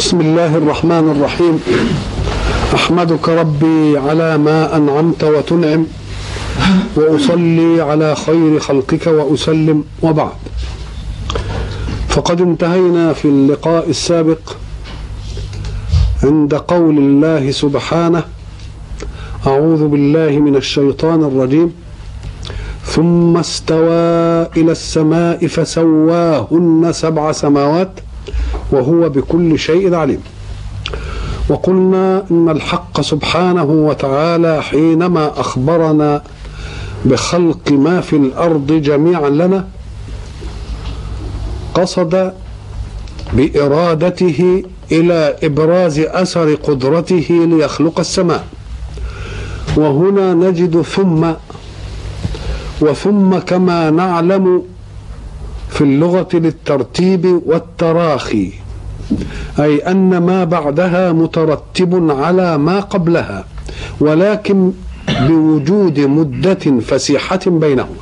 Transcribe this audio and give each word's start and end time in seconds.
بسم 0.00 0.20
الله 0.20 0.56
الرحمن 0.56 1.10
الرحيم. 1.10 1.60
أحمدك 2.74 3.28
ربي 3.28 3.98
على 3.98 4.38
ما 4.38 4.76
أنعمت 4.76 5.24
وتنعم 5.24 5.86
وأصلي 6.96 7.80
على 7.80 8.16
خير 8.16 8.60
خلقك 8.60 9.06
وأسلم 9.06 9.84
وبعد. 10.02 10.40
فقد 12.08 12.40
انتهينا 12.40 13.12
في 13.12 13.24
اللقاء 13.24 13.90
السابق 13.90 14.40
عند 16.24 16.54
قول 16.54 16.98
الله 16.98 17.50
سبحانه 17.50 18.22
أعوذ 19.46 19.88
بالله 19.88 20.30
من 20.30 20.56
الشيطان 20.56 21.24
الرجيم. 21.24 21.72
ثم 22.84 23.36
استوى 23.36 24.48
إلى 24.56 24.72
السماء 24.72 25.46
فسواهن 25.46 26.88
سبع 26.92 27.32
سماوات. 27.32 27.92
وهو 28.72 29.08
بكل 29.08 29.58
شيء 29.58 29.94
عليم. 29.94 30.20
وقلنا 31.48 32.24
إن 32.30 32.48
الحق 32.48 33.00
سبحانه 33.00 33.64
وتعالى 33.64 34.62
حينما 34.62 35.40
أخبرنا 35.40 36.22
بخلق 37.04 37.72
ما 37.72 38.00
في 38.00 38.16
الأرض 38.16 38.72
جميعا 38.72 39.28
لنا 39.28 39.68
قصد 41.74 42.32
بإرادته 43.32 44.62
إلى 44.92 45.36
إبراز 45.42 45.98
أثر 45.98 46.54
قدرته 46.54 47.26
ليخلق 47.30 48.00
السماء. 48.00 48.44
وهنا 49.76 50.34
نجد 50.34 50.82
ثم 50.82 51.32
وثم 52.80 53.38
كما 53.38 53.90
نعلم 53.90 54.62
في 55.68 55.80
اللغة 55.84 56.28
للترتيب 56.34 57.42
والتراخي. 57.46 58.52
أي 59.58 59.78
أن 59.78 60.18
ما 60.18 60.44
بعدها 60.44 61.12
مترتب 61.12 62.10
على 62.10 62.58
ما 62.58 62.80
قبلها 62.80 63.44
ولكن 64.00 64.72
بوجود 65.20 66.00
مدة 66.00 66.80
فسيحة 66.80 67.40
بينهما. 67.46 67.94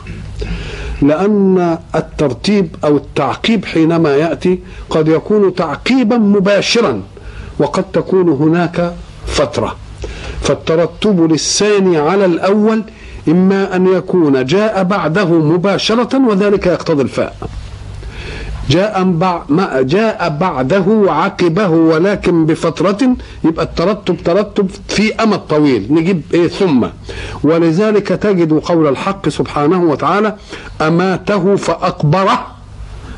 لأن 1.02 1.78
الترتيب 1.94 2.76
أو 2.84 2.96
التعقيب 2.96 3.64
حينما 3.64 4.16
يأتي 4.16 4.58
قد 4.90 5.08
يكون 5.08 5.54
تعقيبا 5.54 6.18
مباشرا 6.18 7.02
وقد 7.58 7.84
تكون 7.92 8.28
هناك 8.28 8.94
فترة. 9.26 9.76
فالترتب 10.40 11.30
للثاني 11.30 11.98
على 11.98 12.24
الأول 12.24 12.82
إما 13.28 13.76
أن 13.76 13.86
يكون 13.86 14.44
جاء 14.44 14.82
بعده 14.82 15.28
مباشرة 15.28 16.28
وذلك 16.28 16.66
يقتضي 16.66 17.02
الفاء. 17.02 17.36
جاء 18.70 19.14
جاء 19.82 20.28
بعده 20.40 20.84
عقبه 21.08 21.68
ولكن 21.68 22.46
بفترة 22.46 23.16
يبقى 23.44 23.64
الترتب 23.64 24.16
ترتب 24.24 24.70
في 24.88 25.14
أمد 25.14 25.38
طويل. 25.38 25.86
نجيب 25.90 26.22
إيه؟ 26.34 26.48
ثم. 26.48 26.86
ولذلك 27.42 28.08
تجد 28.08 28.52
قول 28.52 28.86
الحق 28.86 29.28
سبحانه 29.28 29.82
وتعالى 29.82 30.36
أماته 30.80 31.56
فأقبره 31.56 32.46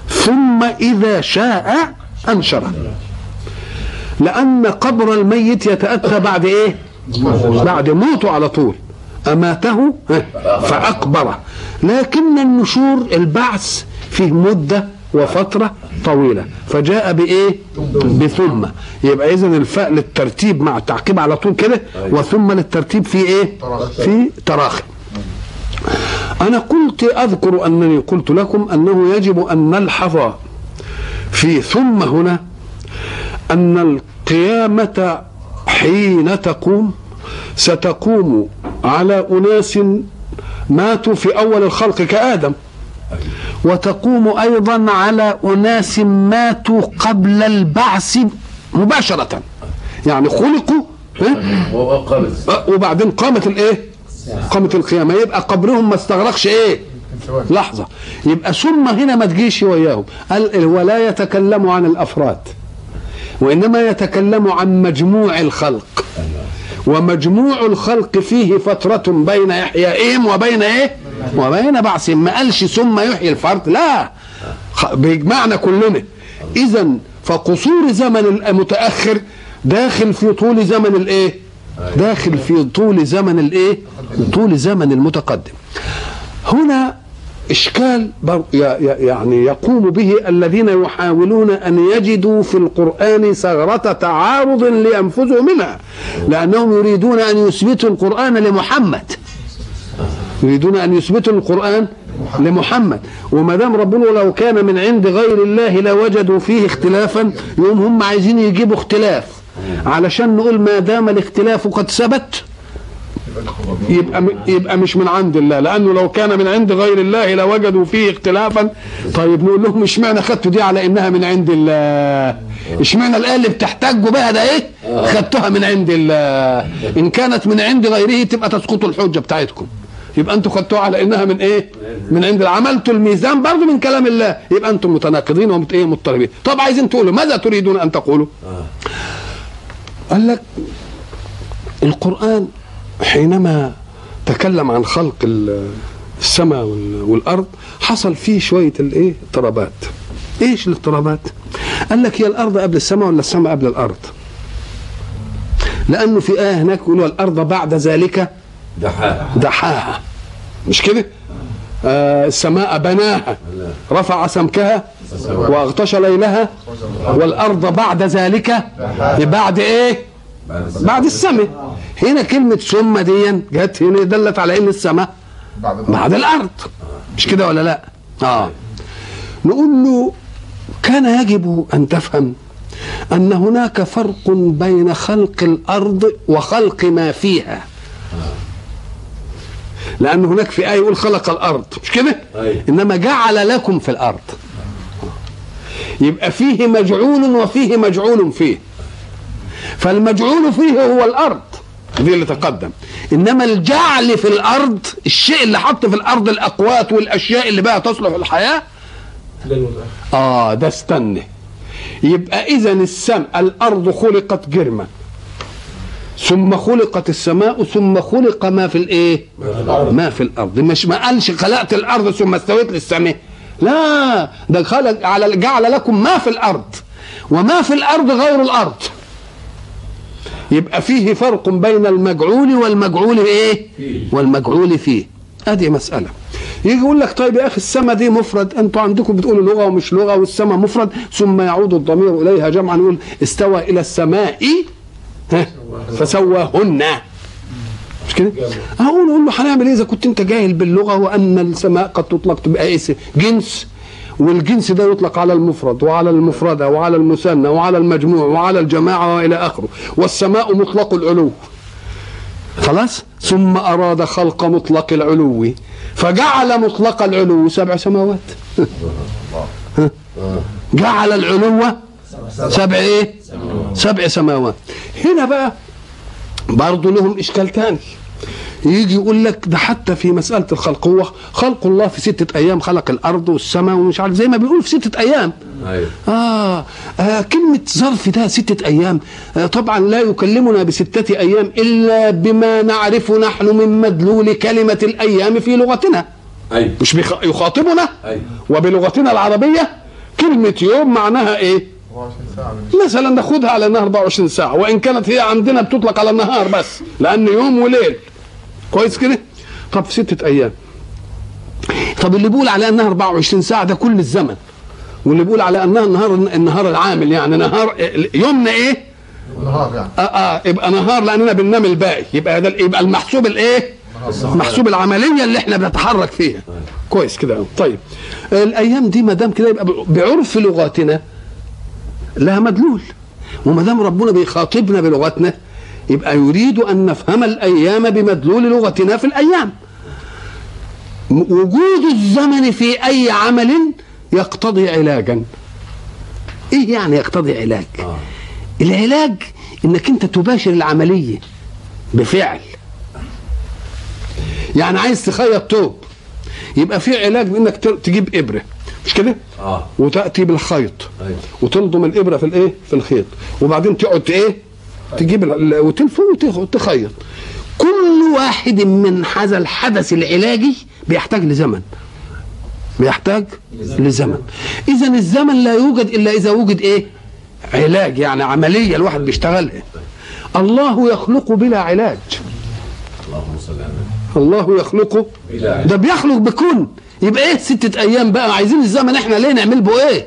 ثم 0.09 0.65
إذا 0.81 1.21
شاء 1.21 1.95
أنشره. 2.29 2.73
لأن 4.21 4.67
قبر 4.67 5.13
الميت 5.15 5.67
يتأتى 5.67 6.21
بعد 6.21 6.45
إيه؟ 6.45 6.77
بعد 7.65 7.91
موته 7.91 8.31
على 8.31 8.49
طول. 8.49 8.75
أماته 9.29 9.95
فأقبره. 10.63 11.39
لكن 11.83 12.39
النشور 12.39 13.07
البعث 13.13 13.85
فيه 14.11 14.33
مدة 14.33 15.00
وفترة 15.15 15.75
طويلة. 16.05 16.45
فجاء 16.69 17.13
بإيه؟ 17.13 17.57
بثم. 18.05 18.65
يبقى 19.05 19.35
إذا 19.35 19.47
الفاء 19.47 19.91
للترتيب 19.93 20.63
مع 20.63 20.77
التعقيب 20.77 21.19
على 21.19 21.37
طول 21.37 21.55
كده 21.55 21.81
وثم 22.11 22.53
للترتيب 22.53 23.05
في 23.07 23.19
إيه؟ 23.19 23.59
في 24.05 24.31
تراخي. 24.47 24.83
أنا 26.41 26.59
قلت 26.59 27.03
أذكر 27.05 27.67
أنني 27.67 27.99
قلت 27.99 28.31
لكم 28.31 28.69
أنه 28.73 29.15
يجب 29.15 29.47
أن 29.47 29.71
نلحظ 29.71 30.19
في 31.33 31.63
ثم 31.63 32.03
هنا 32.03 32.41
أن 33.51 33.79
القيامة 33.79 35.23
حين 35.67 36.41
تقوم 36.41 36.93
ستقوم 37.57 38.49
على 38.85 39.27
أناس 39.31 39.79
ماتوا 40.71 41.15
في 41.15 41.39
أول 41.39 41.63
الخلق 41.63 41.95
كآدم. 42.03 42.53
وتقوم 43.65 44.39
أيضا 44.39 44.93
على 44.93 45.39
أناس 45.45 45.99
ماتوا 45.99 46.81
قبل 46.81 47.43
البعث 47.43 48.19
مباشرة. 48.75 49.43
يعني 50.07 50.29
خلقوا 50.29 50.83
وبعدين 52.69 53.11
قامت 53.11 53.47
الإيه؟ 53.47 53.81
قامت 54.51 54.75
القيامة. 54.75 55.15
يبقى 55.15 55.41
قبرهم 55.41 55.89
ما 55.89 55.95
استغرقش 55.95 56.47
إيه؟ 56.47 56.81
لحظة. 57.51 57.87
يبقى 58.27 58.53
ثم 58.53 58.89
هنا 58.89 59.17
ما 59.17 59.27
تجيش 59.27 59.63
وياهم. 59.63 60.05
ولا 60.55 61.09
يتكلم 61.09 61.69
عن 61.69 61.87
الأفراد 61.87 62.39
وإنما 63.41 63.81
يتكلم 63.81 64.53
عن 64.53 64.83
مجموع 64.83 65.41
الخلق. 65.41 66.05
ومجموع 66.87 67.61
الخلق 67.67 68.19
فيه 68.19 68.59
فترة 68.59 69.03
بين 69.13 69.51
إحيائهم 69.51 70.27
وبين 70.27 70.63
إيه؟ 70.63 70.97
وبين 71.37 71.81
بعثهم 71.81 72.25
ما 72.25 72.37
قالش 72.37 72.65
ثم 72.65 73.01
يحيي 73.01 73.31
الفرد 73.31 73.69
لا 73.69 74.13
بيجمعنا 74.95 75.57
كلنا 75.57 76.03
إذا 76.57 76.89
فقصور 77.25 77.93
زمن 77.93 78.17
المتأخر 78.49 79.21
داخل 79.65 80.15
في 80.15 80.33
طول 80.33 80.65
زمن 80.67 80.95
الإيه؟ 80.97 81.35
داخل 81.97 82.39
في 82.39 82.65
طول 82.65 83.07
زمن 83.07 83.39
الإيه؟ 83.39 83.79
طول 84.33 84.57
زمن 84.59 84.93
المتقدم 84.93 85.53
هنا 86.47 86.97
إشكال 87.51 88.11
يعني 89.01 89.45
يقوم 89.45 89.91
به 89.91 90.15
الذين 90.29 90.69
يحاولون 90.69 91.51
أن 91.51 91.79
يجدوا 91.97 92.43
في 92.43 92.55
القرآن 92.55 93.33
ثغرة 93.33 93.93
تعارض 93.93 94.65
لينفذوا 94.65 95.43
منها 95.43 95.79
لأنهم 96.29 96.73
يريدون 96.73 97.19
أن 97.19 97.49
يثبتوا 97.49 97.91
القرآن 97.91 98.35
لمحمد. 98.35 99.13
يريدون 100.43 100.77
أن 100.77 100.95
يثبتوا 100.95 101.33
القرآن 101.33 101.87
لمحمد. 102.39 103.01
وما 103.33 103.57
دام 103.57 103.77
ربنا 103.77 104.05
لو 104.05 104.33
كان 104.33 104.65
من 104.65 104.79
عند 104.79 105.07
غير 105.07 105.43
الله 105.43 105.81
لوجدوا 105.81 106.39
فيه 106.39 106.67
اختلافا 106.67 107.33
يوم 107.59 107.83
هم 107.83 108.03
عايزين 108.03 108.39
يجيبوا 108.39 108.77
اختلاف. 108.77 109.25
علشان 109.87 110.37
نقول 110.37 110.61
ما 110.61 110.79
دام 110.79 111.09
الاختلاف 111.09 111.69
قد 111.69 111.91
ثبت 111.91 112.45
يبقى 113.89 114.25
يبقى 114.49 114.77
مش 114.77 114.97
من 114.97 115.09
عند 115.09 115.37
الله 115.37 115.61
لأنه 115.61 115.93
لو 115.93 116.09
كان 116.09 116.39
من 116.39 116.49
عند 116.49 116.73
غير 116.73 116.99
الله 116.99 117.35
لوجدوا 117.35 117.85
فيه 117.85 118.11
اختلافا. 118.11 118.71
طيب 119.15 119.45
نقول 119.45 119.63
لهم 119.63 119.83
اشمعنى 119.83 120.23
خدتوا 120.23 120.51
دي 120.51 120.63
على 120.63 120.87
إنها 120.87 121.11
من 121.11 121.25
عند 121.25 121.51
الله؟ 121.51 122.39
اشمعنى 122.81 123.17
الآية 123.17 123.37
اللي 123.37 123.49
بتحتجوا 123.49 124.11
بها 124.11 124.31
ده 124.31 124.43
إيه؟ 124.43 124.71
خدتوها 125.07 125.49
من 125.49 125.65
عند 125.65 125.91
الله. 125.91 126.69
إن 126.97 127.11
كانت 127.11 127.47
من 127.47 127.61
عند 127.61 127.87
غيره 127.87 128.25
تبقى 128.25 128.49
تسقط 128.49 128.85
الحجة 128.85 129.19
بتاعتكم. 129.19 129.67
يبقى 130.17 130.35
أنتوا 130.35 130.53
خدتوها 130.53 130.81
على 130.81 131.03
إنها 131.03 131.25
من 131.25 131.37
إيه؟ 131.41 131.71
من 132.11 132.25
عند 132.25 132.43
عملتوا 132.43 132.95
الميزان 132.95 133.43
برضه 133.43 133.65
من 133.73 133.81
كلام 133.81 134.07
الله. 134.07 134.37
يبقى 134.51 134.71
أنتم 134.71 134.95
متناقضين 134.95 135.51
ومت 135.51 135.73
إيه؟ 135.73 135.85
مضطربين. 135.85 136.29
طب 136.45 136.61
عايزين 136.61 136.89
تقولوا 136.89 137.13
ماذا 137.13 137.37
تريدون 137.37 137.81
أن 137.81 137.91
تقولوا؟ 137.91 138.27
قال 140.11 140.27
لك 140.27 140.43
القرآن 141.83 142.49
حينما 143.03 143.73
تكلم 144.27 144.71
عن 144.71 144.85
خلق 144.85 145.15
السماء 146.21 146.65
والأرض 147.07 147.47
حصل 147.81 148.15
فيه 148.15 148.41
شوية 148.41 148.73
الإيه؟ 148.81 149.15
اضطرابات. 149.29 149.73
إيش 150.43 150.69
الاضطرابات؟ 150.69 151.21
قال 151.91 152.03
لك 152.03 152.23
هي 152.23 152.27
الأرض 152.27 152.59
قبل 152.59 152.77
السماء 152.77 153.09
ولا 153.09 153.21
السماء 153.21 153.53
قبل 153.53 153.67
الأرض؟ 153.67 153.97
لأنه 155.89 156.21
في 156.21 156.41
آية 156.41 156.63
هناك 156.63 156.79
يقولوا 156.79 157.07
الأرض 157.07 157.41
بعد 157.49 157.75
ذلك 157.75 158.31
دحاها. 158.79 159.29
دحاها. 159.37 160.01
مش 160.69 160.83
كده؟ 160.83 161.07
آه 161.85 162.27
السماء 162.27 162.79
بناها. 162.79 163.39
رفع 163.93 164.27
سمكها 164.27 164.85
واغطش 165.27 165.95
ليلها 165.95 166.49
والأرض 167.07 167.77
بعد 167.77 168.03
ذلك 168.03 168.65
بعد 169.19 169.59
إيه؟ 169.59 169.99
بعد 170.81 171.05
السماء. 171.05 171.77
هنا 172.03 172.23
كلمة 172.23 172.57
ثم 172.57 172.99
دي 172.99 173.33
جت 173.53 173.83
هنا 173.83 174.03
دلت 174.03 174.39
على 174.39 174.59
ان 174.59 174.69
السماء. 174.69 175.15
بعد 175.89 176.13
الأرض. 176.15 176.51
مش 177.17 177.27
كده 177.27 177.47
ولا 177.47 177.61
لا؟ 177.63 177.83
آه. 178.23 178.51
نقول 179.45 179.69
له 179.85 180.13
كان 180.83 181.21
يجب 181.23 181.67
أن 181.75 181.89
تفهم 181.89 182.35
أن 183.13 183.33
هناك 183.33 183.83
فرق 183.83 184.31
بين 184.31 184.95
خلق 184.95 185.43
الأرض 185.43 186.13
وخلق 186.29 186.85
ما 186.85 187.13
فيها. 187.13 187.65
لأن 190.01 190.25
هناك 190.25 190.51
في 190.51 190.71
آية 190.71 190.77
يقول 190.77 190.97
خلق 190.97 191.31
الأرض. 191.31 191.65
مش 191.83 191.91
كده؟ 191.91 192.21
إنما 192.69 192.97
جعل 192.97 193.49
لكم 193.49 193.79
في 193.79 193.91
الأرض. 193.91 194.21
يبقى 196.01 196.31
فيه 196.31 196.67
مجعول 196.67 197.37
وفيه 197.37 197.77
مجعول 197.77 198.33
فيه. 198.33 198.59
فالمجعول 199.79 200.53
فيه 200.53 200.85
هو 200.85 201.05
الأرض. 201.05 201.41
دي 202.01 202.15
اللي 202.15 202.25
تقدم. 202.27 202.71
إنما 203.13 203.45
الجعل 203.45 204.19
في 204.19 204.29
الأرض 204.29 204.87
الشيء 205.07 205.43
اللي 205.43 205.59
حط 205.61 205.87
في 205.87 205.97
الأرض 205.97 206.29
الأقوات 206.29 206.93
والأشياء 206.93 207.49
اللي 207.49 207.63
بقى 207.63 207.81
تصلح 207.81 208.15
الحياة؟ 208.15 208.63
آه 210.15 210.55
ده 210.55 210.69
استنى. 210.69 211.23
يبقى 212.03 212.45
اذا 212.47 212.73
السماء 212.73 213.27
الأرض 213.37 213.91
خلقت 213.91 214.49
جرما. 214.49 214.87
ثم 216.19 216.57
خلقت 216.57 217.09
السماء 217.09 217.65
ثم 217.65 218.01
خلق 218.01 218.47
ما 218.47 218.69
في 218.69 218.79
الإيه؟ 218.79 219.25
ما 219.93 220.11
في 220.11 220.23
الأرض. 220.23 220.59
مش 220.59 220.87
ما 220.87 221.07
قالش 221.07 221.31
خلقت 221.31 221.75
الأرض 221.75 222.11
ثم 222.11 222.35
استويت 222.35 222.73
للسماء. 222.73 223.17
لا 223.61 224.31
ده 224.49 224.63
خلق 224.63 225.07
على 225.07 225.37
جعل 225.37 225.63
لكم 225.73 226.03
ما 226.03 226.19
في 226.19 226.31
الأرض. 226.31 226.65
وما 227.31 227.63
في 227.63 227.75
الأرض 227.75 228.11
غير 228.11 228.43
الأرض. 228.43 228.75
يبقى 230.51 230.83
فيه 230.83 231.15
فرق 231.15 231.49
بين 231.49 231.87
المجعول 231.87 232.55
والمجعول 232.55 233.19
إيه؟ 233.19 233.67
والمجعول 234.13 234.79
فيه. 234.79 235.05
ادي 235.49 235.71
مسألة. 235.71 236.09
يجي 236.65 236.79
يقول 236.79 237.01
لك 237.01 237.13
طيب 237.19 237.37
يا 237.37 237.47
أخي 237.47 237.57
السماء 237.57 237.95
دي 237.97 238.11
مفرد. 238.11 238.55
أنتوا 238.55 238.83
عندكم 238.83 239.17
بتقولوا 239.17 239.55
لغة 239.55 239.65
ومش 239.65 239.93
لغة 239.93 240.17
والسماء 240.17 240.57
مفرد. 240.57 240.89
ثم 241.13 241.41
يعود 241.41 241.75
الضمير 241.75 242.23
إليها 242.23 242.49
جمعا 242.49 242.77
يقول 242.77 242.99
استوى 243.23 243.71
إلى 243.71 243.81
السماء. 243.81 244.39
ها؟ 245.33 245.47
فسواهن. 245.99 246.83
مش 248.09 248.15
كده؟ 248.15 248.33
أقول 248.81 249.11
أقول 249.11 249.27
له 249.27 249.33
هنعمل 249.43 249.67
إيه 249.67 249.75
إذا 249.75 249.85
كنت 249.85 250.07
أنت 250.07 250.21
جاهل 250.21 250.53
باللغة 250.53 250.97
وأن 250.97 251.39
السماء 251.39 251.87
قد 251.95 252.05
تطلق 252.05 252.41
تبقى 252.41 252.63
إيه؟ 252.63 252.79
جنس. 253.17 253.67
والجنس 254.21 254.73
ده 254.73 254.93
يطلق 254.93 255.19
على 255.19 255.33
المفرد 255.33 255.83
وعلى 255.83 256.11
المفردة 256.11 256.69
وعلى 256.69 256.97
المثنى 256.97 257.49
وعلى 257.49 257.79
المجموع 257.79 258.27
وعلى 258.27 258.61
الجماعة 258.61 259.17
وإلى 259.17 259.37
آخره. 259.37 259.69
والسماء 259.97 260.57
مطلق 260.57 260.95
العلو. 260.95 261.31
خلاص؟ 262.61 263.05
ثم 263.21 263.57
أراد 263.57 264.05
خلق 264.05 264.45
مطلق 264.45 264.93
العلو. 264.93 265.55
فجعل 265.95 266.61
مطلق 266.61 267.03
العلو 267.03 267.49
سبع 267.49 267.77
سماوات. 267.77 268.19
جعل 270.75 271.13
العلو 271.13 271.63
سبع 272.49 272.77
إيه؟ 272.77 273.15
سبع 273.75 274.09
سماوات. 274.09 274.55
هنا 275.05 275.25
بقى 275.25 275.53
برضه 276.49 276.91
لهم 276.91 277.19
إشكال 277.19 277.49
تاني. 277.49 277.79
يجي 278.65 278.95
يقول 278.95 279.25
لك 279.25 279.45
ده 279.49 279.57
حتى 279.57 279.97
في 279.97 280.13
مسألة 280.13 280.47
الخلق 280.53 280.87
هو 280.89 281.03
خلق 281.33 281.67
الله 281.67 281.87
في 281.89 282.01
ستة 282.01 282.37
أيام 282.39 282.61
خلق 282.61 282.91
الأرض 282.91 283.29
والسماء 283.29 283.75
ومش 283.75 284.01
عارف 284.01 284.15
زي 284.15 284.29
ما 284.29 284.37
بيقول 284.37 284.63
في 284.63 284.69
ستة 284.69 284.99
أيام. 285.01 285.33
أيوه. 285.67 285.89
آه, 286.09 286.65
آه 287.01 287.21
كلمة 287.21 287.61
ظرف 287.79 288.09
ده 288.09 288.29
ستة 288.29 288.67
أيام. 288.67 289.01
آه 289.37 289.47
طبعا 289.47 289.81
لا 289.81 290.01
يكلمنا 290.01 290.63
بستة 290.63 291.19
أيام 291.19 291.53
إلا 291.59 292.11
بما 292.11 292.63
نعرف 292.63 293.11
نحن 293.11 293.47
من 293.57 293.81
مدلول 293.81 294.33
كلمة 294.33 294.79
الأيام 294.83 295.41
في 295.41 295.57
لغتنا. 295.57 296.05
أيوه 296.53 296.71
مش 296.81 296.95
بيخ- 296.97 297.23
يخاطبنا؟ 297.25 297.89
أيوة. 298.05 298.23
وبلغتنا 298.51 299.13
العربية؟ 299.13 299.71
كلمة 300.21 300.55
يوم 300.63 300.95
معناها 300.95 301.37
إيه؟ 301.37 301.65
مثلا 302.85 303.09
ناخدها 303.11 303.51
على 303.51 303.67
انها 303.67 303.81
24 303.81 304.29
ساعة 304.29 304.55
وإن 304.55 304.81
كانت 304.81 305.11
هي 305.11 305.21
عندنا 305.21 305.63
بتطلق 305.63 305.99
على 306.01 306.11
النهار 306.11 306.49
بس 306.49 306.81
لأن 307.01 307.27
يوم 307.29 307.59
وليل. 307.63 307.97
كويس 308.71 308.99
كده؟ 308.99 309.19
طب 309.73 309.85
في 309.85 309.93
ستة 309.93 310.27
أيام. 310.27 310.51
طب 312.03 312.15
اللي 312.15 312.29
بيقول 312.29 312.49
على 312.49 312.69
أنها 312.69 312.87
24 312.87 313.43
ساعة 313.43 313.65
ده 313.65 313.75
كل 313.75 313.99
الزمن. 313.99 314.37
واللي 315.05 315.25
بيقول 315.25 315.41
على 315.41 315.65
أنها 315.65 315.85
النهار 315.85 316.15
النهار 316.15 316.69
العامل 316.71 317.13
يعني 317.13 317.37
نهار 317.37 317.75
يومنا 318.15 318.51
إيه؟ 318.51 318.85
نهار 319.45 319.73
يعني. 319.75 319.89
آه 319.99 320.01
آه 320.03 320.43
يبقى 320.49 320.71
نهار 320.71 321.03
لأننا 321.03 321.33
بننام 321.33 321.65
الباقي. 321.65 322.05
يبقى 322.15 322.41
ده 322.41 322.49
يبقى 322.49 322.81
المحسوب 322.81 323.27
الإيه؟ 323.27 323.75
محسوب 324.25 324.69
العملية 324.69 325.25
اللي 325.25 325.39
إحنا 325.39 325.57
بنتحرك 325.57 326.11
فيها. 326.11 326.41
كويس 326.91 327.17
كده. 327.19 327.45
طيب. 327.57 327.79
الأيام 328.33 328.89
دي 328.91 329.03
ما 329.03 329.13
دام 329.13 329.31
كده 329.31 329.49
يبقى 329.49 329.67
بعرف 329.89 330.37
لغاتنا 330.37 331.01
لها 332.17 332.41
مدلول. 332.41 332.81
وما 333.47 333.63
دام 333.63 333.81
ربنا 333.81 334.11
بيخاطبنا 334.13 334.81
بلغتنا 334.81 335.35
يبقى 335.91 336.17
يريد 336.17 336.59
أن 336.59 336.87
نفهم 336.87 337.25
الأيام 337.25 337.91
بمدلول 337.91 338.51
لغتنا 338.51 338.97
في 338.97 339.05
الأيام. 339.07 339.53
م- 341.11 341.33
وجود 341.33 341.85
الزمن 341.93 342.51
في 342.51 342.85
أي 342.87 343.11
عمل 343.11 343.51
يقتضي 344.13 344.69
علاجا. 344.69 345.23
إيه 346.53 346.73
يعني 346.73 346.97
يقتضي 346.97 347.39
علاج؟ 347.41 347.65
آه. 347.79 347.97
العلاج 348.61 349.15
إنك 349.65 349.89
أنت 349.89 350.07
تباشر 350.07 350.51
العملية 350.51 351.19
بفعل. 351.95 352.41
يعني 354.57 354.79
عايز 354.79 355.05
تخيط 355.05 355.43
توب 355.43 355.77
يبقى 356.57 356.81
في 356.81 357.05
علاج 357.05 357.27
بإنك 357.29 357.57
تجيب 357.57 358.15
إبرة. 358.15 358.43
مش 358.87 358.95
كده؟ 358.95 359.17
آه. 359.41 359.67
وتأتي 359.79 360.25
بالخيط. 360.25 360.73
أيوه. 361.01 361.17
وتلضم 361.43 361.85
الإبرة 361.85 362.17
في 362.17 362.27
الإيه؟ 362.27 362.55
في 362.67 362.73
الخيط. 362.73 363.05
وبعدين 363.41 363.77
تقعد 363.77 364.11
إيه؟ 364.11 364.37
تجيب 364.99 365.25
ال- 365.25 365.55
وتلف 365.61 366.01
وتخ- 366.01 366.37
وتخيط. 366.37 366.91
كل 367.59 368.15
واحد 368.15 368.61
من 368.63 369.05
هذا 369.17 369.39
الحدث 369.39 369.93
العلاجي 369.93 370.57
بيحتاج 370.89 371.25
لزمن. 371.25 371.61
بيحتاج 372.81 373.25
لزمن. 373.79 374.19
اذا 374.69 374.87
الزمن 374.95 375.45
لا 375.45 375.55
يوجد 375.55 375.87
إلا 375.87 376.11
إذا 376.11 376.31
وجد 376.31 376.61
إيه؟ 376.61 376.87
علاج 377.55 377.99
يعني 377.99 378.23
عملية 378.23 378.77
الواحد 378.77 379.01
بيشتغلها 379.01 379.63
الله 380.37 380.93
يخلق 380.93 381.33
بلا 381.33 381.59
علاج. 381.61 381.99
الله 384.17 384.57
يخلقه. 384.61 385.07
ده 385.65 385.77
بيخلق 385.77 386.17
بكون. 386.17 386.69
يبقى 387.03 387.23
إيه؟ 387.31 387.37
ستة 387.39 387.81
أيام 387.81 388.13
بقى. 388.13 388.35
عايزين 388.35 388.61
الزمن 388.61 388.97
إحنا 388.97 389.15
ليه 389.15 389.33
نعمل 389.33 389.61
به 389.61 389.89
إيه؟ 389.89 390.07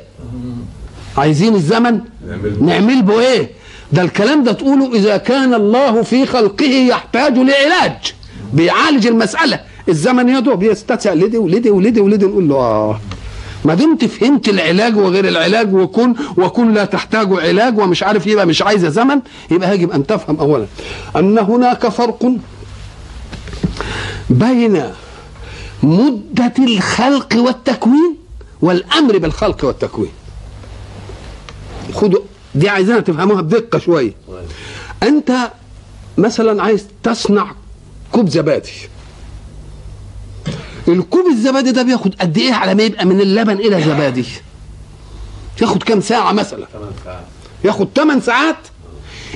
عايزين 1.18 1.54
الزمن 1.54 2.00
نعمل 2.60 3.02
به 3.02 3.20
إيه؟ 3.20 3.50
ده 3.92 4.02
الكلام 4.02 4.44
ده 4.44 4.52
تقوله 4.52 4.94
إذا 4.94 5.16
كان 5.16 5.54
الله 5.54 6.02
في 6.02 6.26
خلقه 6.26 6.64
يحتاج 6.66 7.38
لعلاج 7.38 8.14
بيعالج 8.52 9.06
المسألة. 9.06 9.60
الزمن 9.88 10.28
يا 10.28 10.40
دوب 10.40 10.62
يستسع 10.62 11.12
لدي 11.12 11.36
ولدي 11.38 11.70
ولدي 11.70 12.00
ولدي 12.00 12.26
نقول 12.26 12.48
له 12.48 12.54
آه. 12.56 13.00
ما 13.64 13.74
دمت 13.74 14.04
فهمت 14.04 14.48
العلاج 14.48 14.96
وغير 14.96 15.28
العلاج 15.28 15.74
وكن 15.74 16.14
وكن 16.36 16.72
لا 16.74 16.84
تحتاج 16.84 17.28
علاج 17.32 17.78
ومش 17.78 18.02
عارف 18.02 18.26
يبقى 18.26 18.46
مش 18.46 18.62
عايزه 18.62 18.88
زمن. 18.88 19.20
يبقى 19.50 19.74
يجب 19.74 19.90
أن 19.90 20.06
تفهم 20.06 20.36
اولا. 20.40 20.66
أن 21.16 21.38
هناك 21.38 21.88
فرق 21.88 22.32
بين 24.30 24.82
مدة 25.82 26.52
الخلق 26.58 27.36
والتكوين 27.36 28.16
والأمر 28.62 29.18
بالخلق 29.18 29.64
والتكوين. 29.64 30.10
خدوا 31.94 32.20
دي 32.54 32.68
عايزينها 32.68 33.00
تفهموها 33.00 33.40
بدقة 33.40 33.78
شوية. 33.78 34.12
أنت 35.02 35.50
مثلا 36.18 36.62
عايز 36.62 36.86
تصنع 37.02 37.52
كوب 38.12 38.28
زبادي. 38.28 38.72
الكوب 40.88 41.26
الزبادي 41.26 41.72
ده 41.72 41.82
بياخد 41.82 42.14
قد 42.14 42.38
إيه 42.38 42.52
على 42.52 42.74
ما 42.74 42.82
يبقى 42.82 43.04
من 43.04 43.20
اللبن 43.20 43.56
إلى 43.56 43.82
زبادي؟ 43.82 44.24
ياخد 45.62 45.82
كام 45.82 46.00
ساعة 46.00 46.32
مثلا؟ 46.32 46.66
ياخد 47.64 47.88
8 47.96 48.20
ساعات؟ 48.20 48.56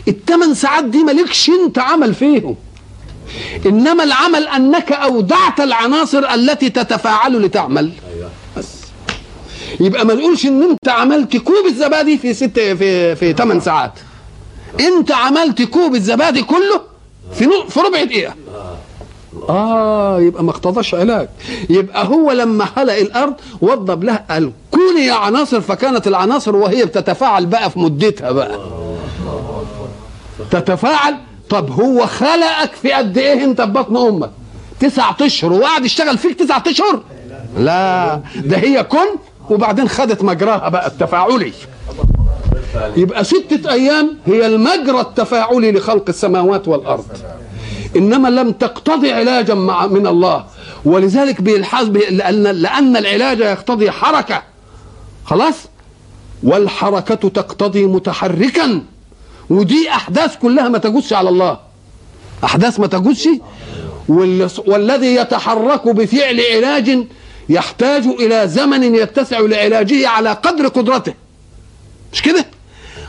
الثمان 0.08 0.54
ساعات 0.54 0.84
دي 0.84 1.04
مالكش 1.04 1.50
أنت 1.50 1.78
عمل 1.78 2.14
فيهم. 2.14 2.56
إنما 3.66 4.04
العمل 4.04 4.48
أنك 4.48 4.92
أودعت 4.92 5.60
العناصر 5.60 6.18
التي 6.34 6.70
تتفاعل 6.70 7.42
لتعمل. 7.42 7.92
يبقى 9.80 10.06
ما 10.06 10.14
تقولش 10.14 10.46
إن 10.46 10.62
أنت 10.62 10.88
عملت 10.88 11.36
كوب 11.36 11.66
الزبادي 11.66 12.18
في 12.18 12.34
ست 12.34 12.58
في 12.60 13.16
في 13.16 13.32
8 13.32 13.60
ساعات. 13.60 13.92
أنت 14.80 15.12
عملت 15.12 15.62
كوب 15.62 15.94
الزبادي 15.94 16.42
كله 16.42 16.80
في 17.32 17.48
في 17.68 17.80
ربع 17.80 18.02
دقيقة. 18.04 18.34
آه 19.48 20.20
يبقى 20.20 20.44
ما 20.44 20.50
اقتضاش 20.50 20.94
علاج. 20.94 21.28
يبقى 21.70 22.06
هو 22.06 22.32
لما 22.32 22.64
خلق 22.64 22.92
الأرض 22.94 23.34
وضب 23.60 24.04
لها 24.04 24.24
قال 24.30 24.52
كوني 24.70 25.10
عناصر 25.10 25.60
فكانت 25.60 26.06
العناصر 26.06 26.56
وهي 26.56 26.84
بتتفاعل 26.84 27.46
بقى 27.46 27.70
في 27.70 27.78
مدتها 27.78 28.30
بقى. 28.32 28.58
تتفاعل؟ 30.50 31.16
طب 31.50 31.70
هو 31.70 32.06
خلقك 32.06 32.72
في 32.82 32.92
قد 32.92 33.18
إيه 33.18 33.44
أنت 33.44 33.60
في 33.60 33.66
بطن 33.70 33.96
أمك؟ 33.96 34.30
تسعة 34.80 35.16
أشهر. 35.20 35.52
وقعد 35.52 35.84
يشتغل 35.84 36.18
فيك 36.18 36.38
تسعة 36.38 36.62
أشهر؟ 36.66 37.00
لا 37.58 38.20
ده 38.36 38.56
هي 38.56 38.84
كن 38.84 39.06
وبعدين 39.50 39.88
خدت 39.88 40.22
مجراها 40.24 40.68
بقى 40.68 40.86
التفاعلي. 40.86 41.52
يبقى 42.96 43.24
ستة 43.24 43.72
أيام 43.72 44.18
هي 44.26 44.46
المجرى 44.46 45.00
التفاعلي 45.00 45.72
لخلق 45.72 46.04
السماوات 46.08 46.68
والأرض. 46.68 47.04
إنما 47.96 48.28
لم 48.28 48.50
تقتضي 48.52 49.12
علاجا 49.12 49.54
مع 49.54 49.86
من 49.86 50.06
الله. 50.06 50.44
ولذلك 50.84 51.40
بيلحظ 51.40 51.88
بي- 51.88 52.06
لأن 52.10 52.42
لأن 52.42 52.96
العلاج 52.96 53.38
يقتضي 53.40 53.90
حركة. 53.90 54.42
خلاص؟ 55.24 55.54
والحركة 56.42 57.28
تقتضي 57.28 57.86
متحركا. 57.86 58.82
ودي 59.50 59.90
أحداث 59.90 60.36
كلها 60.36 60.68
ما 60.68 60.78
تجوزش 60.78 61.12
على 61.12 61.28
الله. 61.28 61.58
أحداث 62.44 62.80
ما 62.80 62.86
تجوزش. 62.86 63.28
وال- 64.08 64.50
والذي 64.66 65.14
يتحرك 65.14 65.88
بفعل 65.88 66.40
علاج 66.56 66.98
يحتاج 67.48 68.06
إلى 68.06 68.48
زمن 68.48 68.94
يتسع 68.94 69.40
لعلاجه 69.40 70.08
على 70.08 70.32
قدر 70.32 70.68
قدرته. 70.68 71.14
مش 72.12 72.22
كده؟ 72.22 72.46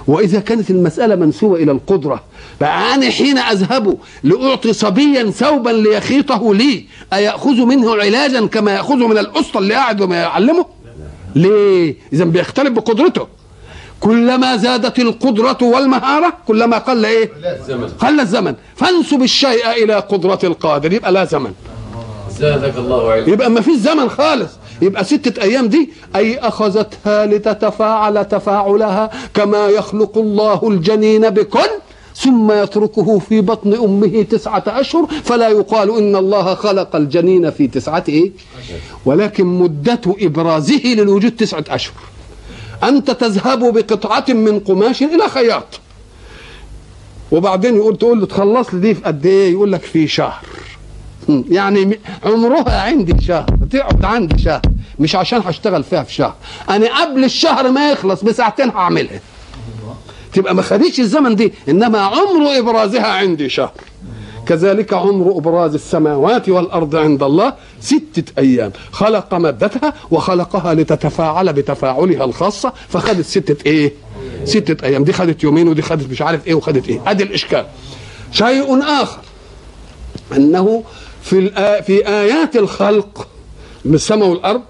وإذا 0.07 0.39
كانت 0.39 0.69
المسألة 0.69 1.15
منسوبة 1.15 1.55
إلى 1.55 1.71
القدرة 1.71 2.23
بقى 2.61 2.95
أنا 2.95 3.09
حين 3.09 3.37
أذهب 3.37 3.97
لأعطي 4.23 4.73
صبيا 4.73 5.31
ثوبا 5.31 5.69
ليخيطه 5.69 6.55
لي 6.55 6.85
أيأخذ 7.13 7.65
منه 7.65 7.95
علاجا 7.95 8.45
كما 8.45 8.71
يأخذ 8.71 8.95
من 8.95 9.17
الأسطى 9.17 9.59
اللي 9.59 9.73
قاعد 9.73 10.01
وما 10.01 10.15
يعلمه؟ 10.15 10.65
ليه؟ 11.35 11.95
اذا 12.13 12.25
بيختلف 12.25 12.69
بقدرته. 12.69 13.27
كلما 13.99 14.57
زادت 14.57 14.99
القدرة 14.99 15.57
والمهارة 15.61 16.33
كلما 16.47 16.77
قل 16.77 17.05
إيه؟ 17.05 17.31
زمن 17.67 17.87
قل 17.87 18.19
الزمن. 18.19 18.55
فانسب 18.75 19.23
الشيء 19.23 19.71
إلى 19.83 19.93
قدرة 19.95 20.39
القادر. 20.43 20.93
يبقى 20.93 21.11
لا 21.11 21.25
زمن. 21.25 21.53
زادك 22.39 22.77
الله 22.77 23.11
علما. 23.11 23.27
يبقى 23.33 23.49
ما 23.49 23.61
فيش 23.61 23.75
زمن 23.77 24.09
خالص. 24.09 24.51
يبقى 24.81 25.03
ستة 25.03 25.41
أيام 25.41 25.67
دي 25.67 25.89
أي 26.15 26.37
أخذتها 26.39 27.25
لتتفاعل 27.25 28.25
تفاعلها 28.25 29.09
كما 29.33 29.67
يخلق 29.67 30.17
الله 30.17 30.67
الجنين 30.69 31.29
بكل 31.29 31.69
ثم 32.15 32.51
يتركه 32.51 33.19
في 33.19 33.41
بطن 33.41 33.73
أمه 33.73 34.21
تسعة 34.23 34.63
أشهر 34.67 35.05
فلا 35.23 35.49
يقال 35.49 35.97
إن 35.97 36.15
الله 36.15 36.55
خلق 36.55 36.95
الجنين 36.95 37.49
في 37.51 37.67
تسعة 37.67 38.03
إيه؟ 38.09 38.31
ولكن 39.05 39.45
مدة 39.45 40.01
إبرازه 40.07 40.81
للوجود 40.85 41.31
تسعة 41.31 41.63
أشهر. 41.69 41.93
أنت 42.83 43.11
تذهب 43.11 43.73
بقطعة 43.73 44.25
من 44.29 44.59
قماش 44.59 45.03
إلى 45.03 45.29
خياط. 45.29 45.79
وبعدين 47.31 47.75
يقول 47.75 47.97
تقول 47.97 48.19
له 48.19 48.25
تخلص 48.25 48.73
لي 48.73 48.79
دي 48.79 48.93
في 48.95 49.01
قد 49.03 49.25
إيه؟ 49.25 49.51
يقول 49.51 49.71
لك 49.71 49.81
في 49.81 50.07
شهر. 50.07 50.45
يعني 51.57 51.99
عمرها 52.25 52.81
عندي 52.81 53.25
شهر 53.25 53.45
تقعد 53.71 54.05
عندي 54.05 54.43
شهر 54.43 54.61
مش 54.99 55.15
عشان 55.15 55.41
هشتغل 55.45 55.83
فيها 55.83 56.03
في 56.03 56.13
شهر. 56.13 56.33
أنا 56.69 57.01
قبل 57.01 57.23
الشهر 57.23 57.71
ما 57.71 57.91
يخلص 57.91 58.23
بساعتين 58.23 58.69
هعملها. 58.69 59.19
تبقى 60.33 60.55
ما 60.55 60.61
خدتش 60.61 60.99
الزمن 60.99 61.35
دي 61.35 61.53
إنما 61.69 61.99
عمر 61.99 62.57
إبرازها 62.59 63.07
عندي 63.07 63.49
شهر. 63.49 63.71
كذلك 64.47 64.93
عمر 64.93 65.37
إبراز 65.37 65.73
السماوات 65.73 66.49
والأرض 66.49 66.95
عند 66.95 67.23
الله 67.23 67.53
ستة 67.81 68.23
أيام. 68.37 68.71
خلق 68.91 69.33
مادتها 69.33 69.93
وخلقها 70.11 70.73
لتتفاعل 70.73 71.53
بتفاعلها 71.53 72.25
الخاصة 72.25 72.73
فخدت 72.89 73.25
ستة 73.25 73.65
إيه؟ 73.65 73.93
ستة 74.45 74.85
أيام. 74.85 75.03
دي 75.03 75.13
خدت 75.13 75.43
يومين 75.43 75.67
ودي 75.67 75.81
خدت 75.81 76.09
مش 76.09 76.21
عارف 76.21 76.47
إيه 76.47 76.53
وخدت 76.53 76.89
إيه. 76.89 77.01
أدي 77.07 77.23
الإشكال. 77.23 77.65
شيء 78.31 78.83
آخر 78.83 79.19
أنه 80.35 80.83
في. 81.29 81.49
في 81.87 82.07
آيات 82.07 82.55
الخلق 82.55 83.27
من 83.85 83.93
السماء 83.93 84.27
والأرض 84.27 84.61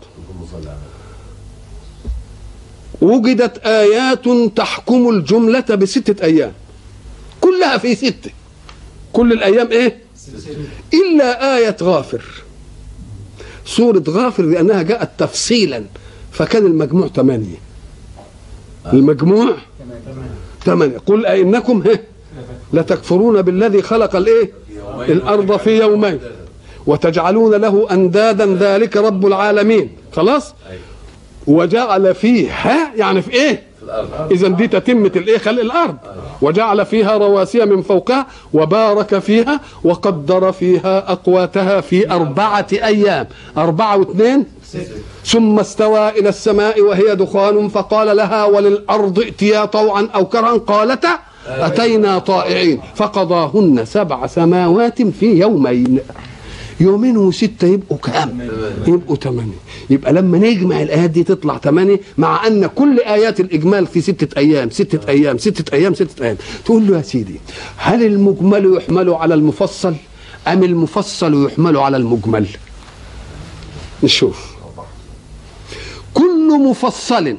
وجدت 3.01 3.57
آيات 3.57 4.25
تحكم 4.55 5.09
الجملة 5.09 5.59
بستة 5.59 6.25
أيام. 6.25 6.53
كلها 7.41 7.77
في 7.77 7.95
ستة. 7.95 8.31
كل 9.13 9.31
الأيام 9.31 9.71
إيه؟ 9.71 9.97
إلا 10.93 11.57
آية 11.57 11.75
غافر. 11.81 12.23
سورة 13.65 14.03
غافر 14.09 14.43
لأنها 14.43 14.81
جاءت 14.81 15.09
تفصيلا 15.17 15.83
فكان 16.31 16.65
المجموع 16.65 17.07
ثمانية. 17.07 17.57
المجموع 18.93 19.55
ثمانية. 20.65 20.97
قل 20.97 21.25
أئنكم 21.25 21.83
لتكفرون 22.73 23.41
بالذي 23.41 23.81
خلق 23.81 24.15
الإيه؟ 24.15 24.51
الأرض 25.09 25.57
في 25.57 25.79
يومين. 25.79 26.19
وتجعلون 26.89 27.53
له 27.55 27.87
أندادا 27.91 28.57
ذلك 28.65 28.97
رب 28.97 29.25
العالمين. 29.25 29.89
خلاص؟ 30.15 30.53
وجعل 31.47 32.15
فيها 32.15 32.77
يعني 32.95 33.21
في 33.21 33.31
الأرض 33.83 34.31
اذا 34.31 34.47
دي 34.47 34.67
تتمه 34.67 35.11
الايه 35.15 35.37
خلق 35.37 35.61
الأرض. 35.61 35.97
وجعل 36.41 36.85
فيها 36.85 37.17
رواسي 37.17 37.65
من 37.65 37.81
فوقها 37.81 38.27
وبارك 38.53 39.19
فيها 39.19 39.59
وقدر 39.83 40.51
فيها 40.51 41.11
أقواتها 41.11 41.81
في 41.81 42.11
أربعة 42.11 42.67
أيام. 42.71 43.27
أربعة 43.57 43.97
واثنين. 43.97 44.45
ثم 45.25 45.59
استوى 45.59 46.09
إلى 46.09 46.29
السماء 46.29 46.81
وهي 46.81 47.15
دخان 47.15 47.67
فقال 47.67 48.17
لها 48.17 48.45
وللأرض 48.45 49.19
ائتيا 49.19 49.65
طوعا 49.65 50.07
أو 50.15 50.25
كرها. 50.25 50.57
قالتا 50.57 51.13
أتينا 51.47 52.19
طائعين. 52.19 52.81
فقضاهن 52.95 53.85
سبع 53.85 54.27
سماوات 54.27 55.01
في 55.01 55.25
يومين. 55.25 55.99
يومين 56.79 57.17
وستة 57.17 57.67
يبقوا 57.67 57.97
كام؟ 57.97 58.49
يبقوا 58.87 59.15
ثمانية 59.15 59.57
يبقى 59.89 60.13
لما 60.13 60.37
نجمع 60.37 60.81
الآيات 60.81 61.09
دي 61.09 61.23
تطلع 61.23 61.57
ثمانية 61.57 61.99
مع 62.17 62.47
أن 62.47 62.65
كل 62.67 62.99
آيات 62.99 63.39
الإجمال 63.39 63.87
في 63.87 64.01
ستة 64.01 64.37
أيام 64.39 64.69
ستة 64.69 65.09
أيام 65.09 65.37
ستة 65.37 65.73
أيام 65.75 65.93
ستة 65.93 66.23
أيام. 66.25 66.37
تقول 66.65 66.87
له 66.87 66.97
يا 66.97 67.01
سيدي 67.01 67.39
هل 67.77 68.05
المجمل 68.05 68.75
يحمل 68.77 69.09
على 69.09 69.33
المفصل؟ 69.33 69.95
أم 70.47 70.63
المفصل 70.63 71.45
يحمل 71.45 71.77
على 71.77 71.97
المجمل؟ 71.97 72.47
نشوف. 74.03 74.55
كل 76.13 76.59
مفصل 76.69 77.37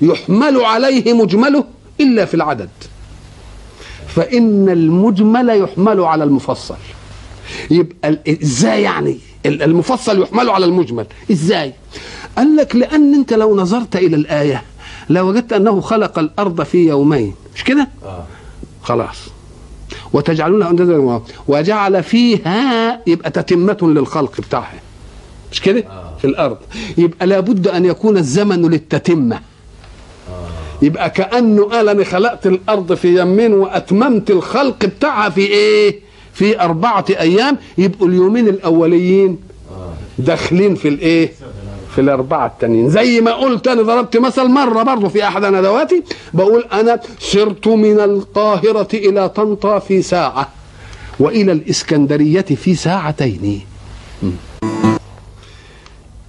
يحمل 0.00 0.60
عليه 0.60 1.12
مجمله 1.12 1.64
إلا 2.00 2.24
في 2.24 2.34
العدد. 2.34 2.68
فإن 4.08 4.68
المجمل 4.68 5.48
يحمل 5.50 6.00
على 6.00 6.24
المفصل. 6.24 6.76
يبقى 7.70 8.18
إزاي 8.42 8.82
يعني؟ 8.82 9.18
ال- 9.46 9.62
المفصل 9.62 10.22
يحمل 10.22 10.50
على 10.50 10.64
المجمل. 10.64 11.06
إزاي؟ 11.32 11.72
قال 12.36 12.56
لك 12.56 12.76
لأن 12.76 13.14
أنت 13.14 13.32
لو 13.32 13.56
نظرت 13.56 13.96
إلى 13.96 14.16
الآية 14.16 14.62
لوجدت 15.10 15.52
أنه 15.52 15.80
خلق 15.80 16.18
الأرض 16.18 16.62
في 16.62 16.88
يومين. 16.88 17.34
مش 17.54 17.64
كده؟ 17.64 17.88
آه. 18.04 18.24
خلاص. 18.82 19.16
وتجعلون 20.12 20.62
وجعل 21.48 22.02
فيها 22.02 23.00
يبقى 23.06 23.30
تتمة 23.30 23.78
للخلق 23.82 24.40
بتاعها. 24.40 24.80
مش 25.52 25.60
كده؟ 25.60 25.84
في 26.18 26.24
الأرض. 26.26 26.58
يبقى 26.98 27.26
لابد 27.26 27.68
أن 27.68 27.84
يكون 27.84 28.16
الزمن 28.16 28.70
للتتمة. 28.70 29.40
يبقى 30.82 31.10
كأنه 31.10 31.64
قال 31.64 31.88
أنا 31.88 32.04
خلقت 32.04 32.46
الأرض 32.46 32.94
في 32.94 33.08
يومين 33.08 33.52
وأتممت 33.52 34.30
الخلق 34.30 34.84
بتاعها 34.84 35.30
في 35.30 35.40
إيه؟ 35.40 36.00
في 36.34 36.60
أربعة 36.60 37.04
أيام 37.10 37.58
يبقوا 37.78 38.08
اليومين 38.08 38.48
الأوليين 38.48 39.38
داخلين 40.18 40.74
في 40.74 40.88
الإيه؟ 40.88 41.32
في 41.94 42.00
الأربعة 42.00 42.46
التانيين. 42.46 42.90
زي 42.90 43.20
ما 43.20 43.32
قلت 43.32 43.68
أنا 43.68 43.82
ضربت 43.82 44.16
مثل 44.16 44.44
مرة 44.48 44.82
برضه 44.82 45.08
في 45.08 45.28
أحد 45.28 45.44
ندواتي 45.44 46.02
بقول 46.34 46.64
أنا 46.72 47.00
سرت 47.18 47.68
من 47.68 48.00
القاهرة 48.00 48.88
إلى 48.94 49.28
طنطا 49.28 49.78
في 49.78 50.02
ساعة 50.02 50.48
وإلى 51.20 51.52
الإسكندرية 51.52 52.40
في 52.40 52.74
ساعتين. 52.74 53.60
م. 54.22 54.30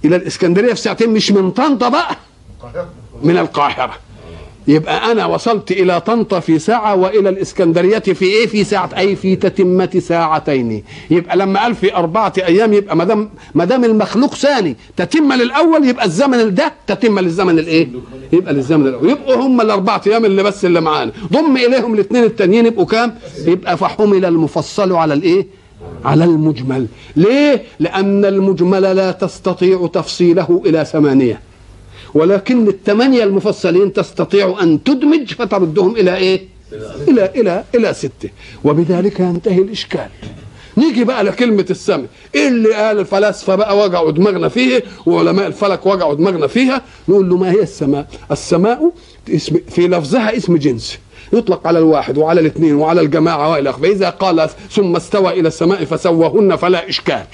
إلى 0.04 0.16
الإسكندرية 0.16 0.74
في 0.74 0.80
ساعتين 0.80 1.10
مش 1.10 1.32
من 1.32 1.50
طنطا 1.50 1.88
بقى 1.88 2.16
من 3.22 3.38
القاهرة. 3.38 3.94
يبقى 4.68 5.12
أنا 5.12 5.26
وصلت 5.26 5.70
إلى 5.72 6.00
طنطا 6.00 6.40
في 6.40 6.58
ساعة 6.58 6.94
وإلى 6.94 7.28
الإسكندرية 7.28 7.98
في 7.98 8.24
إيه؟ 8.24 8.46
في 8.46 8.64
ساعة 8.64 8.90
أي 8.98 9.16
في 9.16 9.36
تتمة 9.36 9.90
ساعتين. 9.98 10.82
يبقى 11.10 11.36
لما 11.36 11.62
قال 11.62 11.74
في 11.74 11.94
أربعة 11.94 12.32
أيام 12.38 12.72
يبقى 12.72 12.96
ما 12.96 13.04
دام 13.04 13.30
ما 13.54 13.64
دام 13.64 13.84
المخلوق 13.84 14.34
ثاني 14.34 14.76
تتمه 14.96 15.36
للأول 15.36 15.88
يبقى 15.88 16.04
الزمن 16.04 16.54
ده 16.54 16.72
تتمه 16.86 17.20
للزمن 17.20 17.58
الإيه؟ 17.58 17.88
يبقى 18.32 18.52
للزمن 18.52 18.86
الأول. 18.86 19.10
يبقوا 19.10 19.34
هم 19.34 19.60
الأربعة 19.60 20.02
أيام 20.06 20.24
اللي 20.24 20.42
بس 20.42 20.64
اللي 20.64 20.80
معانا. 20.80 21.12
ضم 21.32 21.56
إليهم 21.56 21.94
الاثنين 21.94 22.24
التانيين 22.24 22.66
يبقوا 22.66 22.84
كام؟ 22.86 23.14
يبقى 23.46 23.76
فحمل 23.76 24.24
المفصل 24.24 24.92
على 24.92 25.14
الإيه؟ 25.14 25.46
على 26.04 26.24
المجمل. 26.24 26.86
ليه؟ 27.16 27.62
لأن 27.80 28.24
المجمل 28.24 28.82
لا 28.82 29.10
تستطيع 29.12 29.86
تفصيله 29.92 30.62
إلى 30.66 30.84
ثمانية. 30.84 31.40
ولكن 32.16 32.68
الثمانية 32.68 33.24
المفصلين 33.24 33.92
تستطيع 33.92 34.56
أن 34.62 34.82
تدمج 34.84 35.32
فتردهم 35.32 35.96
إلى 35.96 36.16
إيه؟ 36.16 36.42
إلى 37.08 37.30
إلى 37.36 37.64
إلى 37.74 37.94
ستة. 37.94 38.30
وبذلك 38.64 39.20
ينتهي 39.20 39.58
الإشكال. 39.62 40.08
نيجي 40.76 41.04
بقى 41.04 41.24
لكلمة 41.24 41.66
السماء 41.70 42.06
إيه 42.34 42.48
اللي 42.48 42.74
قال 42.74 42.98
الفلاسفة 42.98 43.54
بقى 43.54 43.78
وجعوا 43.78 44.10
دماغنا 44.10 44.48
فيه؟ 44.48 44.82
وعلماء 45.06 45.46
الفلك 45.46 45.86
وجعوا 45.86 46.14
دماغنا 46.14 46.46
فيها؟ 46.46 46.82
نقول 47.08 47.28
له 47.30 47.36
ما 47.36 47.50
هي 47.50 47.62
السماء؟ 47.62 48.06
السماء 48.30 48.92
اسم 49.30 49.56
في 49.68 49.88
لفظها 49.88 50.36
اسم 50.36 50.56
جنس. 50.56 50.98
يطلق 51.32 51.66
على 51.66 51.78
الواحد 51.78 52.18
وعلى 52.18 52.40
الاثنين 52.40 52.74
وعلى 52.74 53.00
الجماعة 53.00 53.50
وإلى 53.50 53.70
آخره. 53.70 53.80
فإذا 53.82 54.10
قال 54.10 54.48
ثم 54.70 54.96
استوى 54.96 55.40
إلى 55.40 55.48
السماء 55.48 55.84
فسواهن 55.84 56.56
فلا 56.56 56.88
إشكال. 56.88 57.24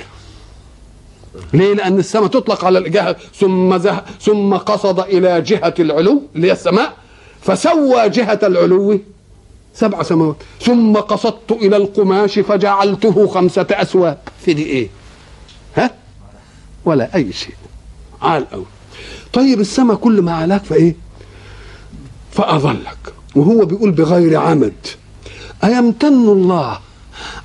ليه؟ 1.53 1.75
لأن 1.75 1.99
السماء 1.99 2.27
تطلق 2.27 2.65
على 2.65 2.79
الجهة 2.79 3.17
ثم 3.35 3.77
زه 3.79 4.03
ثم 4.21 4.55
قصد 4.55 5.01
إلى 5.01 5.41
جهة 5.41 5.75
العلو 5.79 6.23
اللي 6.37 6.47
هي 6.49 6.53
السماء 6.53 6.93
فسوى 7.43 8.09
جهة 8.09 8.39
العلو 8.43 9.01
سبع 9.75 10.03
سماوات 10.03 10.37
ثم 10.61 10.97
قصدت 10.97 11.53
إلى 11.53 11.77
القماش 11.77 12.39
فجعلته 12.39 13.27
خمسة 13.27 13.67
أسواق. 13.71 14.19
في 14.45 14.55
دي 14.55 14.67
إيه؟ 14.67 14.89
ها؟ 15.77 15.91
ولا 16.85 17.15
أي 17.15 17.33
شيء. 17.33 17.55
عال 18.23 18.51
قوي 18.51 18.65
طيب 19.33 19.61
السماء 19.61 19.97
كل 19.97 20.23
ما 20.23 20.33
علاك 20.33 20.65
فإيه؟ 20.65 20.97
فأظلك. 22.33 22.99
وهو 23.37 23.65
بيقول 23.65 23.91
بغير 23.91 24.37
عمد. 24.37 24.75
أيمتن 25.65 26.29
الله 26.29 26.79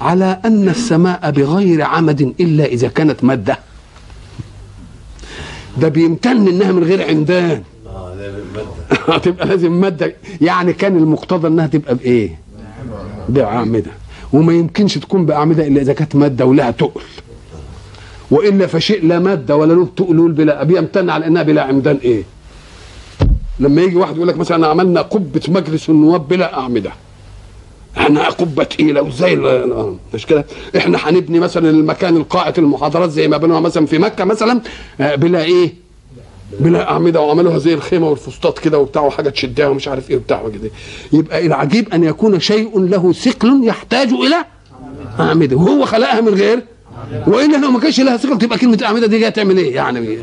على 0.01 0.41
أن 0.45 0.69
السماء 0.69 1.31
بغير 1.31 1.81
عمد 1.81 2.21
إلا 2.21 2.65
إذا 2.65 2.87
كانت 2.87 3.23
مادة؟ 3.23 3.59
ده 5.77 5.87
بيمتن 5.87 6.47
إنها 6.47 6.71
من 6.71 6.83
غير 6.83 7.09
عمدان. 7.09 7.63
آه 7.87 8.13
هتبقى 9.15 9.47
لازم 9.47 9.71
مادة. 9.81 10.15
يعني 10.41 10.73
كان 10.73 10.97
المقتضى 10.97 11.47
إنها 11.47 11.67
تبقى 11.67 11.95
بإيه؟ 11.95 12.39
بأعمدة. 13.29 13.91
وما 14.33 14.53
يمكنش 14.53 14.97
تكون 14.97 15.25
بأعمدة 15.25 15.67
إلا 15.67 15.81
إذا 15.81 15.93
كانت 15.93 16.15
مادة 16.15 16.45
ولها 16.45 16.71
تقل. 16.71 17.01
وإلا 18.31 18.67
فشيء 18.67 19.07
لا 19.07 19.19
مادة 19.19 19.55
ولا 19.55 19.73
له 19.73 19.87
تقل 19.95 20.31
بلا 20.31 20.63
بيمتن 20.63 21.09
على 21.09 21.27
إنها 21.27 21.43
بلا 21.43 21.61
عمدان 21.63 21.99
إيه؟ 22.03 22.23
لما 23.59 23.81
يجي 23.81 23.95
واحد 23.95 24.15
يقول 24.15 24.27
لك 24.27 24.37
مثلا 24.37 24.67
عملنا 24.67 25.01
قبة 25.01 25.41
مجلس 25.47 25.89
النواب 25.89 26.27
بلا 26.27 26.59
أعمدة. 26.59 26.91
إحنا 27.97 28.29
قبه 28.29 28.63
تقيله 28.63 29.01
وزي 29.01 29.33
ال- 29.33 29.95
مش 30.13 30.25
كده؟ 30.25 30.45
إحنا 30.77 30.97
هنبني 31.01 31.39
مثلا 31.39 31.69
المكان 31.69 32.17
القاعه 32.17 32.53
المحاضرات 32.57 33.09
زي 33.09 33.27
ما 33.27 33.37
بنوها 33.37 33.59
مثلا 33.59 33.85
في 33.85 33.97
مكة 33.97 34.23
مثلا 34.23 34.61
آه، 35.01 35.15
بلا 35.15 35.43
إيه؟ 35.43 35.73
بلا 36.59 36.91
أعمدة 36.91 37.21
وعملوها 37.21 37.57
زي 37.57 37.73
الخيمة 37.73 38.09
والفسطاط 38.09 38.59
كده 38.59 38.79
وبتاع 38.79 39.01
وحاجة 39.01 39.29
تشدها 39.29 39.67
ومش 39.67 39.87
عارف 39.87 40.09
إيه 40.09 40.15
وبتاع 40.17 40.41
وكده. 40.41 40.69
يبقى 41.13 41.45
العجيب 41.45 41.93
أن 41.93 42.03
يكون 42.03 42.39
شيء 42.39 42.79
له 42.79 43.13
ثقل 43.13 43.61
يحتاج 43.63 44.07
إلى 44.13 44.35
أعمدة. 45.19 45.55
وهو 45.55 45.85
خلقها 45.85 46.21
من 46.21 46.33
غير؟ 46.33 46.63
والا 47.27 47.57
لو 47.57 47.71
ما 47.71 47.79
كانش 47.79 47.99
لها 47.99 48.17
ثقل 48.17 48.37
تبقى 48.37 48.57
كلمة 48.57 48.79
أعمدة 48.83 49.07
دي 49.07 49.19
جاية 49.19 49.29
تعمل 49.29 49.57
إيه؟ 49.57 49.75
يعني 49.75 50.17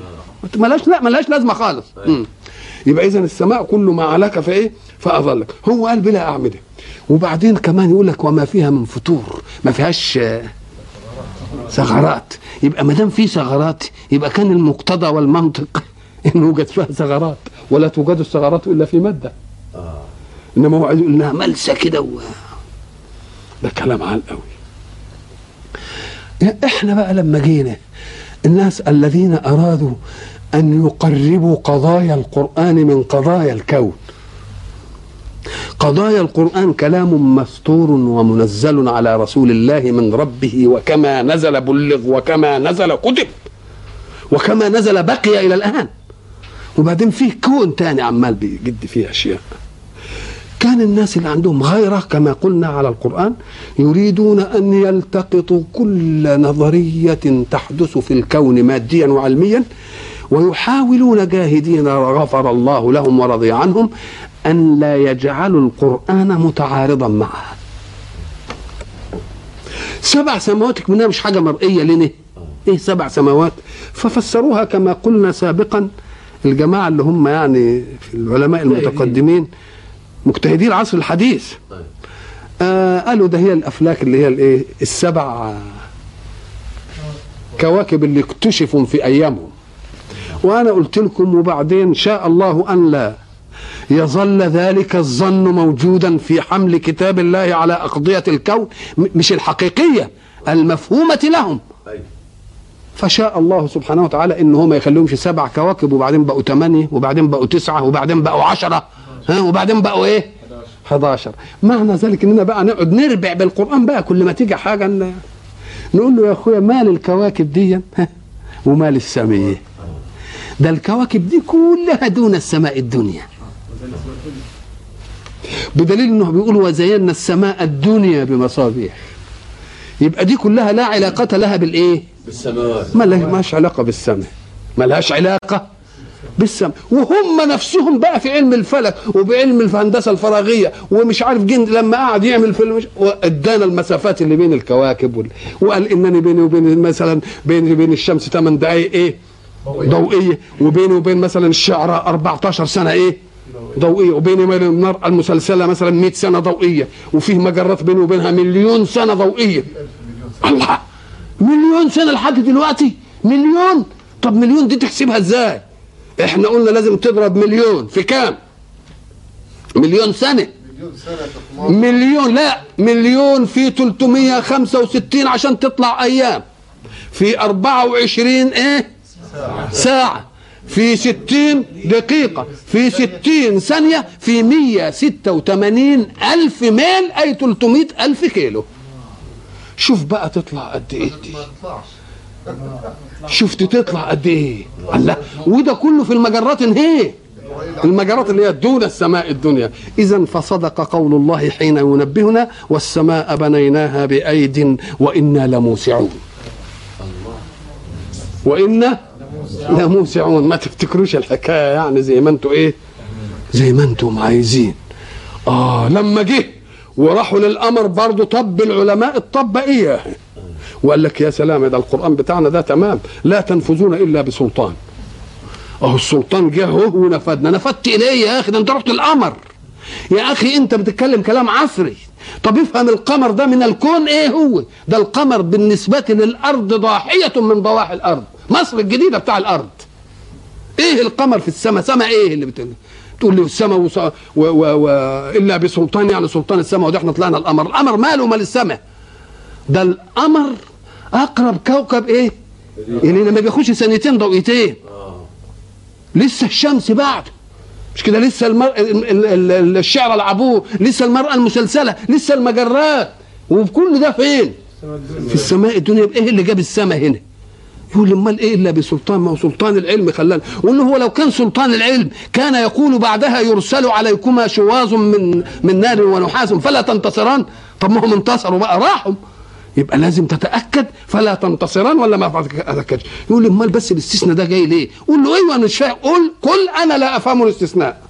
ملاش 0.56 0.88
لا 0.88 1.02
ملاش 1.02 1.28
لازمة 1.28 1.54
خالص. 1.54 1.84
يبقى 2.86 3.06
اذا 3.06 3.18
السماء 3.18 3.62
كل 3.62 3.78
ما 3.80 4.04
علاك 4.04 4.40
فإيه؟ 4.40 4.72
فأظلك. 5.04 5.54
هو 5.68 5.86
قال 5.86 6.00
بلا 6.00 6.28
أعمدة. 6.28 6.58
وبعدين 7.10 7.56
كمان 7.56 7.90
يقول 7.90 8.06
لك 8.06 8.24
وما 8.24 8.44
فيها 8.44 8.70
من 8.70 8.84
فطور 8.84 9.42
ما 9.64 9.72
فيهاش 9.72 10.18
ثغرات. 11.70 12.34
يبقى 12.62 12.84
ما 12.84 12.94
دام 12.94 13.10
في 13.10 13.26
ثغرات 13.26 13.84
يبقى 14.12 14.30
كان 14.30 14.52
المقتضى 14.52 15.06
والمنطق 15.06 15.82
إن 16.26 16.42
يوجد 16.42 16.66
فيها 16.66 16.84
ثغرات 16.84 17.36
ولا 17.70 17.88
توجد 17.88 18.18
الثغرات 18.20 18.66
إلا 18.66 18.84
في 18.84 18.98
مادة. 18.98 19.32
إنما 20.56 20.76
هو 20.76 20.86
عايز 20.86 20.98
يقول 20.98 21.12
إنها 21.12 21.32
ملسة 21.32 21.74
كده 21.74 22.00
و... 22.00 22.08
ده 23.62 23.70
كلام 23.70 24.02
عال 24.02 24.22
قوي. 24.26 24.54
إحنا 26.64 26.94
بقى 26.94 27.14
لما 27.14 27.38
جينا 27.38 27.76
الناس 28.46 28.80
الذين 28.80 29.34
أرادوا 29.34 29.94
أن 30.54 30.86
يقربوا 30.86 31.56
قضايا 31.56 32.14
القرآن 32.14 32.74
من 32.74 33.02
قضايا 33.02 33.52
الكون. 33.52 33.92
قضايا 35.78 36.20
القرآن 36.20 36.72
كلام 36.72 37.36
مستور 37.36 37.90
ومنزل 37.90 38.88
على 38.88 39.16
رسول 39.16 39.50
الله 39.50 39.80
من 39.80 40.14
ربه 40.14 40.68
وكما 40.68 41.22
نزل 41.22 41.60
بلغ 41.60 42.00
وكما 42.06 42.58
نزل 42.58 42.94
كتب 42.94 43.26
وكما 44.32 44.68
نزل 44.68 45.02
بقي 45.02 45.46
إلى 45.46 45.54
الآن. 45.54 45.88
وبعدين 46.78 47.10
فيه 47.10 47.32
كون 47.44 47.76
تاني 47.76 48.02
عمال 48.02 48.34
بيجد 48.34 48.86
فيه 48.86 49.10
أشياء. 49.10 49.40
كان 50.60 50.80
الناس 50.80 51.16
اللي 51.16 51.28
عندهم 51.28 51.62
غيرة 51.62 52.06
كما 52.10 52.32
قلنا 52.32 52.66
على 52.66 52.88
القرآن 52.88 53.34
يريدون 53.78 54.40
أن 54.40 54.72
يلتقطوا 54.72 55.62
كل 55.72 56.40
نظرية 56.40 57.44
تحدث 57.50 57.98
في 57.98 58.14
الكون 58.14 58.62
ماديا 58.62 59.06
وعلميا 59.06 59.62
ويحاولون 60.30 61.28
جاهدين 61.28 61.88
غفر 61.88 62.50
الله 62.50 62.92
لهم 62.92 63.20
ورضي 63.20 63.52
عنهم 63.52 63.90
أن 64.46 64.80
لا 64.80 64.96
يجعلوا 64.96 65.60
القرآن 65.60 66.28
متعارضا 66.28 67.08
معها 67.08 67.54
سبع 70.00 70.38
سماوات 70.38 70.90
منها 70.90 71.06
مش 71.06 71.20
حاجة 71.20 71.40
مرئية 71.40 71.82
لنا 71.82 72.10
إيه 72.68 72.76
سبع 72.76 73.08
سماوات؟ 73.08 73.52
ففسروها 73.92 74.64
كما 74.64 74.92
قلنا 74.92 75.32
سابقا. 75.32 75.88
الجماعة 76.44 76.88
اللي 76.88 77.02
هم 77.02 77.28
يعني 77.28 77.84
في 78.00 78.14
العلماء 78.14 78.62
المتقدمين 78.62 79.46
مجتهدي 80.26 80.66
العصر 80.66 80.96
الحديث. 80.98 81.52
طيب. 81.70 81.84
آه 82.62 83.00
قالوا 83.00 83.28
ده 83.28 83.38
هي 83.38 83.52
الأفلاك 83.52 84.02
اللي 84.02 84.18
هي 84.22 84.28
الإيه؟ 84.28 84.64
السبع 84.82 85.54
كواكب 87.60 88.04
اللي 88.04 88.20
اكتشفوا 88.20 88.84
في 88.84 89.04
أيامهم. 89.04 89.50
وأنا 90.42 90.70
قلت 90.70 90.98
لكم 90.98 91.34
وبعدين 91.34 91.94
شاء 91.94 92.26
الله 92.26 92.64
أن 92.72 92.90
لا 92.90 93.14
يظل 93.90 94.42
ذلك 94.42 94.96
الظن 94.96 95.44
موجودا 95.44 96.18
في 96.18 96.40
حمل 96.42 96.76
كتاب 96.76 97.18
الله 97.18 97.38
على 97.54 97.72
أقضية 97.72 98.24
الكون 98.28 98.68
مش 98.98 99.32
الحقيقية 99.32 100.10
المفهومة 100.48 101.18
لهم. 101.24 101.60
فشاء 102.96 103.38
الله 103.38 103.66
سبحانه 103.66 104.04
وتعالى 104.04 104.40
إن 104.40 104.54
هو 104.54 104.66
ما 104.66 104.76
يخليهمش 104.76 105.14
سبع 105.14 105.46
كواكب 105.48 105.92
وبعدين 105.92 106.24
بقوا 106.24 106.42
ثمانية 106.42 106.88
وبعدين 106.92 107.28
بقوا 107.30 107.46
تسعة 107.46 107.82
وبعدين 107.82 108.22
بقوا 108.22 108.42
عشرة 108.42 108.84
ها 109.28 109.40
وبعدين 109.40 109.82
بقوا 109.82 110.04
إيه؟ 110.06 110.26
11 110.86 111.32
معنى 111.62 111.94
ذلك 111.94 112.24
إننا 112.24 112.42
بقى 112.42 112.64
نقعد 112.64 112.92
نربع 112.92 113.32
بالقرآن 113.32 113.86
بقى 113.86 114.02
كل 114.02 114.24
ما 114.24 114.32
تيجي 114.32 114.56
حاجة 114.56 114.86
ن- 114.86 115.12
نقول 115.94 116.16
له 116.16 116.26
يا 116.26 116.32
أخويا 116.32 116.60
مال 116.60 116.88
الكواكب 116.88 117.52
دي 117.52 117.80
ومال 118.66 118.96
السمية 118.96 119.62
ده 120.60 120.70
الكواكب 120.70 121.28
دي 121.28 121.42
كلها 121.46 122.08
دون 122.08 122.34
السماء 122.34 122.78
الدنيا. 122.78 123.22
بدليل 125.76 126.00
إنه 126.08 126.32
بيقول 126.32 126.56
وزينا 126.56 127.10
السماء 127.10 127.62
الدنيا 127.64 128.24
بمصابيح. 128.24 128.94
يبقى 130.00 130.24
دي 130.24 130.36
كلها 130.36 130.72
لا 130.72 130.84
علاقة 130.84 131.36
لها 131.36 131.56
بالإيه؟ 131.56 132.02
بالسماوات. 132.26 132.96
ما 132.96 133.04
لهاش 133.04 133.54
علاقة 133.54 133.82
بالسماء. 133.82 134.26
ما 134.78 134.84
لهاش 134.84 135.12
علاقة 135.12 135.66
بالسماء. 136.38 136.74
وهم 136.90 137.50
نفسهم 137.50 137.98
بقى 137.98 138.20
في 138.20 138.30
علم 138.30 138.54
الفلك 138.54 138.94
وبعلم 139.14 139.60
الهندسة 139.60 140.10
الفراغية 140.10 140.72
ومش 140.90 141.22
عارف 141.22 141.42
جن 141.44 141.64
لما 141.64 141.96
قعد 141.96 142.24
يعمل 142.24 142.54
فيلم 142.54 142.80
ادانا 143.22 143.64
المسافات 143.64 144.22
اللي 144.22 144.36
بين 144.36 144.52
الكواكب 144.52 145.16
وال... 145.16 145.28
وقال 145.60 145.92
إنني 145.92 146.20
بيني 146.20 146.40
وبين 146.42 146.82
مثلا 146.82 147.20
بيني 147.44 147.72
وبين 147.72 147.92
الشمس 147.92 148.28
8 148.28 148.58
دقائق 148.58 148.92
إيه؟ 148.92 149.16
ضوئية. 149.68 150.38
وبيني 150.60 150.94
وبين 150.94 151.18
مثلا 151.18 151.46
الشعراء 151.46 152.06
14 152.08 152.64
سنة 152.66 152.90
إيه؟ 152.90 153.16
ضوئية 153.78 154.10
وبين 154.10 154.52
المراه 154.52 155.00
المسلسله 155.08 155.66
مثلا 155.66 155.90
100 155.90 156.12
سنة 156.12 156.38
ضوئية 156.38 156.88
وفيه 157.12 157.38
مجرات 157.38 157.82
بيني 157.82 158.00
وبينها 158.00 158.30
مليون 158.30 158.86
سنة 158.86 159.14
ضوئية. 159.14 159.64
الله! 160.44 160.78
مليون 161.40 161.90
سنة 161.90 162.12
لحد 162.12 162.44
دلوقتي؟ 162.44 162.92
مليون! 163.24 163.84
طب 164.22 164.36
مليون 164.36 164.68
دي 164.68 164.76
تحسبها 164.76 165.18
إزاي؟ 165.18 165.60
إحنا 166.24 166.48
قلنا 166.48 166.70
لازم 166.70 166.96
تضرب 166.96 167.36
مليون 167.36 167.86
في 167.86 168.02
كام؟ 168.02 168.38
مليون 169.76 170.12
سنة. 170.12 170.48
مليون 171.58 172.34
لا 172.34 172.60
مليون 172.78 173.44
في 173.44 173.70
365 173.70 175.26
عشان 175.26 175.58
تطلع 175.58 176.02
أيام. 176.04 176.42
في 177.12 177.40
24 177.40 178.28
إيه؟ 178.28 178.90
ساعة. 179.72 180.26
في 180.66 180.96
60 180.96 181.64
دقيقة 181.84 182.46
في 182.66 182.90
60 182.90 183.58
ثانية 183.58 184.06
في 184.20 184.42
186 184.42 186.06
ألف 186.34 186.62
ميل 186.62 187.12
أي 187.18 187.34
300 187.34 187.86
ألف 188.00 188.24
كيلو. 188.24 188.64
شوف 189.76 190.04
بقى 190.04 190.28
تطلع 190.28 190.72
قد 190.74 190.82
إيه. 190.92 191.10
دي 191.22 191.34
شفت 193.26 193.62
تطلع 193.62 194.00
قد 194.10 194.26
إيه. 194.26 194.66
الله. 194.94 195.16
وده 195.46 195.72
كله 195.74 196.04
في 196.04 196.12
المجرات 196.12 196.62
هي 196.62 197.10
المجرات 197.84 198.30
اللي 198.30 198.46
هي 198.46 198.52
دون 198.52 198.82
السماء 198.82 199.30
الدنيا. 199.30 199.70
اذا 199.98 200.24
فصدق 200.24 200.80
قول 200.80 201.14
الله 201.14 201.50
حين 201.50 201.76
ينبهنا 201.76 202.50
والسماء 202.70 203.36
بنيناها 203.36 204.06
بأيد 204.06 204.76
وإنا 205.00 205.46
لموسعون. 205.46 206.10
وأنا 209.68 209.82
لموسعون 209.82 210.48
ما 210.48 210.56
تفتكروش 210.56 211.16
الحكاية 211.16 211.74
يعني 211.74 212.02
زي 212.02 212.20
ما 212.20 212.30
أنتوا 212.30 212.52
إيه؟ 212.52 212.74
زي 213.52 213.72
ما 213.72 213.84
أنتم 213.84 214.18
عايزين. 214.18 214.74
آه 215.48 215.88
لما 215.88 216.22
جه 216.22 216.46
وراحوا 216.96 217.38
للأمر 217.38 217.86
برضه 217.86 218.24
طب 218.24 218.62
العلماء 218.62 219.16
الطب 219.16 219.56
إيه؟ 219.56 220.00
وقال 220.82 221.02
لك 221.02 221.20
يا 221.20 221.30
سلام 221.30 221.66
ده 221.66 221.76
القرآن 221.76 222.14
بتاعنا 222.16 222.48
ده 222.48 222.60
تمام 222.60 223.00
لا 223.24 223.40
تنفذون 223.40 223.94
إلا 223.94 224.20
بسلطان. 224.20 224.72
أهو 225.82 225.96
السلطان 225.96 226.50
جه 226.50 226.64
اهو 226.64 226.96
ونفدنا. 226.96 227.50
نفدت 227.50 227.86
إليه 227.88 228.26
يا 228.26 228.40
أخي 228.40 228.50
ده 228.52 228.58
أنت 228.58 228.70
رحت 228.70 228.88
القمر 228.90 229.36
يا 230.10 230.32
أخي 230.32 230.56
أنت 230.56 230.74
بتتكلم 230.74 231.22
كلام 231.22 231.48
عصري. 231.50 231.96
طب 232.42 232.58
افهم 232.58 232.88
القمر 232.88 233.30
ده 233.30 233.46
من 233.46 233.62
الكون 233.62 234.08
إيه 234.08 234.28
هو؟ 234.28 234.64
ده 234.88 234.96
القمر 234.96 235.42
بالنسبة 235.42 236.04
للأرض 236.08 236.74
ضاحية 236.74 237.40
من 237.40 237.62
ضواحي 237.62 237.94
الأرض. 237.94 238.24
مصر 238.50 238.78
الجديدة 238.78 239.18
بتاع 239.18 239.38
الأرض. 239.38 239.68
إيه 240.78 241.02
القمر 241.02 241.38
في 241.40 241.48
السماء؟ 241.48 241.82
سماء 241.82 242.08
إيه 242.08 242.34
اللي 242.34 242.46
بتقول؟ 242.46 242.72
تقول 243.20 243.34
لي 243.36 243.42
السماء 243.42 243.78
وص... 243.78 243.98
و... 243.98 244.10
و... 244.36 244.64
و... 244.74 244.88
إلا 245.36 245.56
بسلطان 245.56 246.10
يعني 246.10 246.28
سلطان 246.28 246.58
السماء 246.58 246.88
وده 246.88 246.98
إحنا 246.98 247.12
طلعنا 247.12 247.38
القمر. 247.38 247.66
القمر 247.66 247.96
ماله 247.96 248.26
مال 248.26 248.40
السماء؟ 248.40 248.80
ده 249.68 249.82
القمر 249.82 250.50
أقرب 251.14 251.56
كوكب 251.66 252.08
إيه؟ 252.08 252.30
اللي 252.88 253.30
ما 253.30 253.40
بياخدش 253.40 253.70
سنتين 253.70 254.18
ضوئيتين 254.18 254.74
لسه 256.14 256.46
الشمس 256.46 256.90
بعد. 256.90 257.22
مش 257.96 258.02
كده؟ 258.02 258.18
لسه 258.18 258.46
المر... 258.46 258.66
ال- 258.66 259.10
ال- 259.10 259.52
ال- 259.52 259.76
الشعر 259.76 260.14
العبور 260.14 260.66
لسه 260.80 261.04
المرأة 261.04 261.34
المسلسلة 261.34 261.96
لسه 262.08 262.34
المجرات. 262.34 263.10
وكل 263.50 264.00
ده 264.00 264.12
فين؟ 264.12 264.52
في 265.28 265.34
السماء 265.34 265.76
الدنيا. 265.76 266.08
إيه 266.16 266.28
اللي 266.28 266.42
جاب 266.42 266.58
السماء 266.58 266.98
هنا؟ 266.98 267.20
يقول 267.94 268.12
امال 268.12 268.38
إيه 268.38 268.54
إلا 268.54 268.70
بسلطان؟ 268.70 269.20
ما 269.20 269.30
هو 269.30 269.36
سلطان 269.36 269.76
العلم 269.76 270.12
خلانا 270.12 270.40
له 270.64 270.82
هو 270.82 270.96
لو 270.96 271.10
كان 271.10 271.30
سلطان 271.30 271.74
العلم 271.74 272.10
كان 272.32 272.54
يقول 272.54 272.98
بعدها 272.98 273.40
يرسل 273.40 273.86
عليكما 273.86 274.46
شواظ 274.46 274.94
من 274.94 275.44
من 275.62 275.80
نار 275.80 276.02
ونحاس 276.02 276.52
فلا 276.52 276.80
تنتصران. 276.80 277.44
طب 277.80 277.90
ما 277.90 278.04
هم 278.04 278.12
انتصروا 278.12 278.58
بقى 278.58 278.78
راحوا. 278.80 279.12
يبقى 279.76 279.98
لازم 279.98 280.26
تتأكد 280.26 280.86
فلا 281.06 281.34
تنتصران 281.34 281.98
ولا 281.98 282.16
ما 282.16 282.42
تتاكدش 282.42 283.02
يقول 283.30 283.42
لي 283.42 283.48
أمال 283.48 283.68
بس 283.68 283.92
الاستثناء 283.92 284.34
ده 284.34 284.44
جاي 284.44 284.66
ليه؟ 284.66 284.88
قول 285.08 285.22
له 285.24 285.36
أيوه 285.36 285.54
أنا 285.54 285.64
مش 285.64 285.82
قل 285.82 286.32
قل 286.42 286.68
أنا 286.82 286.98
لا 286.98 287.16
أفهم 287.16 287.42
الاستثناء. 287.42 288.02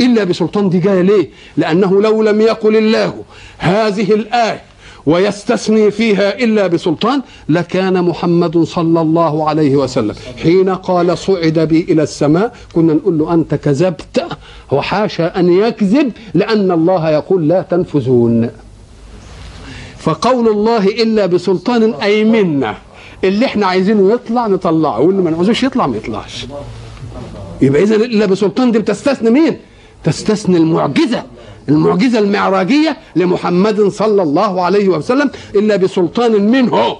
إلا 0.00 0.24
بسلطان 0.24 0.68
دي 0.68 0.78
جاية 0.78 1.00
ليه؟ 1.02 1.30
لأنه 1.56 2.02
لو 2.02 2.22
لم 2.22 2.40
يقل 2.40 2.76
الله 2.76 3.22
هذه 3.58 4.12
الآية 4.12 4.62
ويستثني 5.08 5.90
فيها 5.90 6.28
إلا 6.44 6.66
بسلطان 6.66 7.22
لكان 7.48 8.02
محمد 8.04 8.58
صلى 8.58 9.00
الله 9.00 9.48
عليه 9.48 9.76
وسلم. 9.76 10.14
حين 10.42 10.68
قال 10.68 11.18
صعد 11.18 11.58
بي 11.58 11.80
إلى 11.88 12.02
السماء 12.02 12.54
كنا 12.74 12.92
نقول 12.94 13.18
له 13.18 13.34
أنت 13.34 13.54
كذبت 13.54 14.16
وحاشا 14.72 15.40
أن 15.40 15.52
يكذب 15.52 16.12
لأن 16.34 16.70
الله 16.70 17.10
يقول 17.10 17.48
لا 17.48 17.62
تنفذون. 17.62 18.50
فقول 19.98 20.48
الله 20.48 20.84
إلا 20.84 21.26
بسلطان 21.26 21.94
أي 21.94 22.24
منا. 22.24 22.74
اللي 23.24 23.46
إحنا 23.46 23.66
عايزينه 23.66 24.12
يطلع 24.12 24.46
نطلعه 24.46 25.00
واللي 25.00 25.22
ما 25.22 25.30
نعوزوش 25.30 25.62
يطلع 25.62 25.86
ما 25.86 25.96
يطلعش. 25.96 26.46
يبقى 27.62 27.82
اذا 27.82 27.96
إلا 27.96 28.26
بسلطان 28.26 28.72
دي 28.72 28.78
بتستثني 28.78 29.30
مين؟ 29.30 29.56
تستثني 30.04 30.56
المعجزة. 30.56 31.22
المعجزة 31.68 32.18
المعراجية 32.18 32.96
لمحمد 33.16 33.80
صلى 33.88 34.22
الله 34.22 34.62
عليه 34.62 34.88
وسلم 34.88 35.30
إلا 35.54 35.76
بسلطان 35.76 36.50
منه 36.50 36.96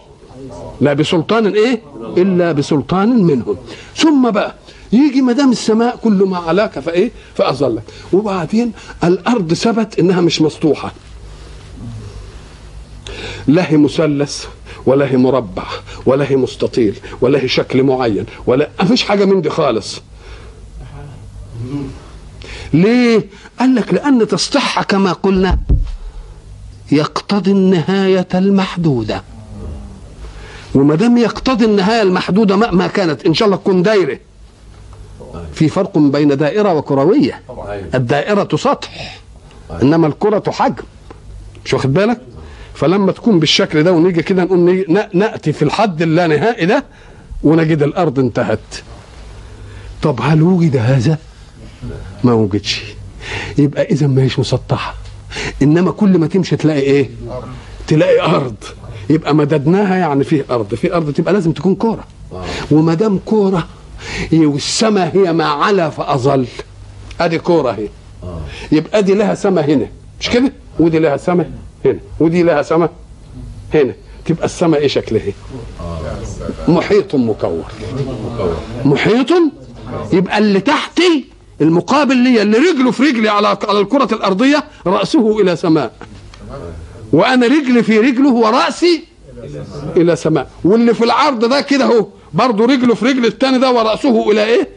لا 0.80 0.92
بسلطان 0.92 1.46
إيه؟ 1.46 1.82
إلا 2.16 2.52
بسلطان 2.52 3.24
منه 3.24 3.56
ثم 3.96 4.30
بقى 4.30 4.54
يجي 4.92 5.20
ما 5.22 5.32
دام 5.32 5.50
السماء 5.52 5.96
كل 5.96 6.12
ما 6.24 6.38
علاك 6.38 6.78
فإيه؟ 6.78 7.10
فأظلك. 7.34 7.82
وبعدين 8.12 8.72
الأرض 9.04 9.54
ثبت 9.54 9.98
إنها 9.98 10.20
مش 10.20 10.42
مسطوحه 10.42 10.92
لا 13.46 13.70
هي 13.72 13.76
مثلث 13.76 14.44
ولا 14.86 15.10
هي 15.10 15.16
مربع 15.16 15.64
ولا 16.06 16.30
هي 16.30 16.36
مستطيل 16.36 16.94
ولا 17.20 17.38
هي 17.42 17.48
شكل 17.48 17.82
معين 17.82 18.26
ولا 18.46 18.68
ما 18.80 18.84
فيش 18.84 19.02
حاجة 19.04 19.24
من 19.24 19.40
دي 19.42 19.50
خالص. 19.50 20.00
ليه؟ 22.72 23.26
قال 23.60 23.74
لك 23.74 23.94
لأن 23.94 24.28
تصطح 24.28 24.82
كما 24.82 25.12
قلنا. 25.12 25.58
يقتضي 26.92 27.50
النهاية 27.50 28.28
المحدودة. 28.34 29.22
وما 30.74 30.94
دام 30.94 31.16
يقتضي 31.18 31.64
النهاية 31.64 32.02
المحدودة 32.02 32.56
مهما 32.56 32.86
كانت 32.86 33.26
إن 33.26 33.34
شاء 33.34 33.46
الله 33.46 33.56
تكون 33.58 33.82
دايرة. 33.82 34.18
في 35.54 35.68
فرق 35.68 35.98
بين 35.98 36.36
دائرة 36.36 36.74
وكروية. 36.74 37.40
أيوة. 37.50 37.82
الدائرة 37.94 38.48
سطح 38.56 39.18
إنما 39.82 40.06
الكرة 40.06 40.42
حجم 40.50 40.84
مش 41.64 41.74
واخد 41.74 41.92
بالك؟ 41.94 42.20
فلما 42.74 43.12
تكون 43.12 43.38
بالشكل 43.38 43.82
ده 43.82 43.92
ونيجي 43.92 44.22
كده 44.22 44.44
نقول 44.44 44.58
نيجي 44.58 44.84
ن- 44.88 45.18
نأتي 45.18 45.52
في 45.52 45.62
الحد 45.62 46.02
اللانهائي 46.02 46.66
ده 46.66 46.84
ونجد 47.42 47.82
الأرض 47.82 48.18
انتهت. 48.18 48.58
طب 50.02 50.20
هل 50.22 50.42
وجد 50.42 50.76
هذا؟ 50.76 51.18
ما 52.24 52.32
وجدش. 52.32 52.82
يبقى 53.58 53.82
إذا 53.82 54.06
ما 54.06 54.22
هيش 54.22 54.38
مسطحة. 54.38 54.94
إنما 55.62 55.90
كل 55.90 56.18
ما 56.18 56.26
تمشي 56.26 56.56
تلاقي 56.56 56.80
إيه؟ 56.80 57.10
تلاقي 57.86 58.20
أرض. 58.20 58.54
يبقى 59.10 59.34
مددناها 59.34 59.96
يعني 59.96 60.24
فيه 60.24 60.44
أرض. 60.50 60.74
في 60.74 60.94
أرض 60.94 61.12
تبقى 61.12 61.32
لازم 61.32 61.52
تكون 61.52 61.74
كورة. 61.74 62.04
وما 62.70 62.94
دام 62.94 63.18
كوره 63.26 63.68
والسماء 64.32 65.16
هي 65.16 65.32
ما 65.32 65.44
علا 65.44 65.90
فأظل. 65.90 66.46
أدي 67.20 67.38
كورة 67.38 67.70
اهي 67.70 67.88
يبقى 68.72 69.02
دي 69.02 69.14
لها 69.14 69.34
سما 69.34 69.60
هنا. 69.64 69.86
مش 70.20 70.30
كده؟ 70.30 70.52
ودي 70.78 70.98
لها 70.98 71.16
سما 71.16 71.50
هنا. 71.84 71.98
ودي 72.20 72.42
لها 72.42 72.62
سما 72.62 72.88
هنا. 73.74 73.92
تبقى 74.24 74.44
السما 74.44 74.76
إيه 74.76 74.88
شكلها؟ 74.88 75.32
محيط 76.68 77.14
مكور 77.14 77.64
محيط؟ 78.84 79.28
يبقى 80.12 80.38
اللي 80.38 80.60
تحتي 80.60 81.24
المقابل 81.60 82.16
لي 82.16 82.42
اللي 82.42 82.58
رجله 82.58 82.90
في 82.90 83.02
رجلي 83.02 83.28
على 83.28 83.48
على 83.68 83.80
الكرة 83.80 84.08
الأرضية 84.14 84.64
رأسه 84.86 85.40
إلى 85.40 85.56
سماء. 85.56 85.92
وأنا 87.12 87.46
رجلي 87.46 87.82
في 87.82 87.98
رجله 87.98 88.32
ورأسي 88.32 89.04
إلى 89.96 90.16
سماء. 90.16 90.50
واللي 90.64 90.94
في 90.94 91.04
العرض 91.04 91.44
ده 91.44 91.60
كده 91.60 91.84
أهو 91.84 92.06
برضه 92.34 92.64
رجله 92.64 92.94
في 92.94 93.04
رجل 93.04 93.24
التاني 93.26 93.58
ده 93.58 93.70
ورأسه 93.72 94.30
إلى 94.30 94.44
إيه؟ 94.44 94.68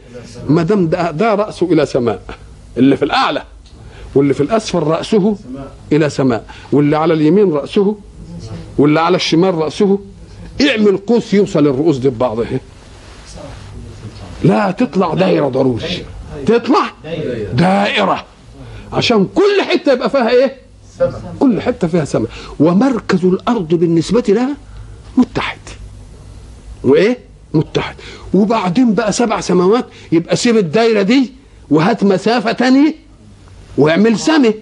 ما 0.48 0.62
دام 0.62 0.88
ده, 0.88 1.10
ده 1.10 1.34
رأسه 1.34 1.66
إلى 1.72 1.86
سماء. 1.86 2.22
اللي 2.76 2.96
في 2.96 3.04
الأعلى. 3.04 3.42
واللي 4.14 4.34
في 4.34 4.40
الأسفل 4.42 4.78
رأسه 4.78 5.36
إلى 5.92 6.10
سماء. 6.10 6.44
واللي 6.72 6.96
على 6.96 7.14
اليمين 7.14 7.52
رأسه 7.52 7.96
واللي 8.78 9.00
على 9.00 9.16
الشمال 9.16 9.54
رأسه. 9.54 9.98
اعمل 10.70 10.96
قوس 10.96 11.34
يوصل 11.34 11.66
الرؤوس 11.66 11.96
دي 11.96 12.08
ببعضها 12.08 12.60
لا 14.44 14.70
تطلع 14.70 15.14
دايرة 15.14 15.48
ضروري 15.48 15.84
تطلع 16.46 16.90
دائرة. 17.54 18.24
عشان 18.92 19.26
كل 19.34 19.62
حتة 19.70 19.92
يبقى 19.92 20.10
فيها 20.10 20.28
إيه؟ 20.30 20.56
كل 21.40 21.60
حتة 21.60 21.88
فيها 21.88 22.04
سماء 22.04 22.28
ومركز 22.60 23.24
الأرض 23.24 23.68
بالنسبة 23.74 24.24
لها 24.28 24.56
متحد. 25.16 25.58
وإيه؟ 26.84 27.18
متحد. 27.54 27.94
وبعدين 28.34 28.94
بقى 28.94 29.12
سبع 29.12 29.40
سماوات 29.40 29.86
يبقى 30.12 30.36
سيب 30.36 30.56
الدايرة 30.56 31.02
دي 31.02 31.32
وهات 31.70 32.04
مسافة 32.04 32.52
تانية 32.52 32.94
واعمل 33.78 34.18
سماء 34.18 34.54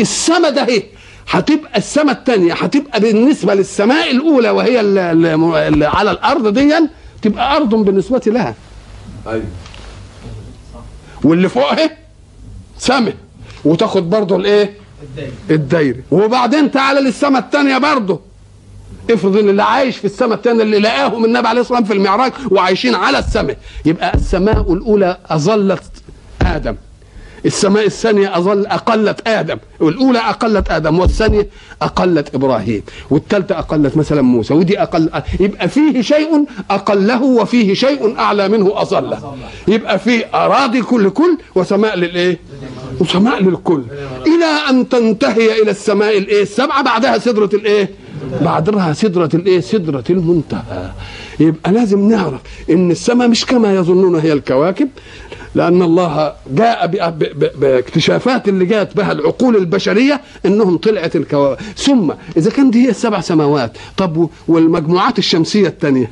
السماء 0.00 0.50
ده 0.50 0.66
إيه؟ 0.68 0.84
هتبقى 1.30 1.78
السماء 1.78 2.14
الثانية 2.18 2.54
هتبقى 2.54 3.00
بالنسبة 3.00 3.54
للسماء 3.54 4.10
الأولى 4.10 4.50
وهي 4.50 4.80
اللي 4.80 5.86
على 5.86 6.10
الأرض 6.10 6.48
دي 6.58 6.74
تبقى 7.22 7.56
أرض 7.56 7.74
بالنسبة 7.74 8.22
لها. 8.26 8.54
أيوه. 9.26 9.44
واللي 11.24 11.48
فوقها 11.48 11.90
سماء 12.78 13.14
وتاخد 13.64 14.10
برضه 14.10 14.36
الايه؟ 14.36 14.74
الدايرة. 15.50 15.98
وبعدين 16.10 16.70
تعالى 16.70 17.00
للسماء 17.00 17.42
الثانية 17.42 17.78
برضه. 17.78 18.20
افرض 19.10 19.36
إن 19.36 19.48
اللي 19.48 19.62
عايش 19.62 19.96
في 19.96 20.04
السماء 20.04 20.34
الثانية 20.34 20.62
اللي 20.62 20.78
لقاهم 20.78 21.24
النبي 21.24 21.48
عليه 21.48 21.60
الصلاة 21.60 21.78
والسلام 21.80 21.84
في 22.02 22.06
المعراج 22.06 22.32
وعايشين 22.50 22.94
على 22.94 23.18
السماء. 23.18 23.56
يبقى 23.84 24.14
السماء 24.14 24.72
الأولى 24.72 25.16
أظلت 25.26 25.82
آدم. 26.42 26.76
السماء 27.46 27.86
الثانية 27.86 28.36
أظل 28.36 28.66
أقلت 28.66 29.28
آدم 29.28 29.58
والأولى 29.80 30.18
أقلت 30.18 30.70
آدم 30.70 30.98
والثانية 30.98 31.46
أقلت 31.82 32.34
إبراهيم 32.34 32.82
والثالثة 33.10 33.58
أقلت 33.58 33.96
مثلا 33.96 34.22
موسى 34.22 34.54
ودي 34.54 34.82
أقل 34.82 35.10
يبقى 35.40 35.68
فيه 35.68 36.00
شيء 36.00 36.44
أقله 36.70 37.22
وفيه 37.22 37.74
شيء 37.74 38.18
أعلى 38.18 38.48
منه 38.48 38.72
أظله 38.82 39.36
يبقى 39.68 39.98
فيه 39.98 40.28
أراضي 40.34 40.82
كل 40.82 41.10
كل 41.10 41.38
وسماء 41.54 41.96
للإيه؟ 41.96 42.38
وسماء 43.00 43.42
للكل. 43.42 43.82
إلى 44.26 44.70
أن 44.70 44.88
تنتهي 44.88 45.62
إلى 45.62 45.70
السماء 45.70 46.18
الإيه؟ 46.18 46.42
السبعة 46.42 46.82
بعدها 46.82 47.18
سدرة 47.18 47.50
الإيه؟ 47.54 47.90
بعدها 48.42 48.92
سدرة 48.92 49.30
الإيه؟ 49.34 49.60
سدرة 49.60 50.04
المنتهى. 50.10 50.90
يبقى 51.40 51.72
لازم 51.72 52.08
نعرف 52.08 52.40
إن 52.70 52.90
السماء 52.90 53.28
مش 53.28 53.46
كما 53.46 53.74
يظنون 53.74 54.20
هي 54.20 54.32
الكواكب. 54.32 54.88
لأن 55.54 55.82
الله 55.82 56.34
جاء 56.50 56.86
باكتشافات 57.56 58.48
اللي 58.48 58.64
جاءت 58.64 58.96
بها 58.96 59.12
العقول 59.12 59.56
البشرية 59.56 60.20
إنهم 60.46 60.76
طلعت 60.76 61.16
الكواكب 61.16 61.62
ثم 61.76 62.12
إذا 62.36 62.50
كان 62.50 62.70
دي 62.70 62.84
هي 62.86 62.90
السبع 62.90 63.20
سماوات 63.20 63.76
طب 63.96 64.28
والمجموعات 64.48 65.18
الشمسية 65.18 65.68
الثانية 65.68 66.10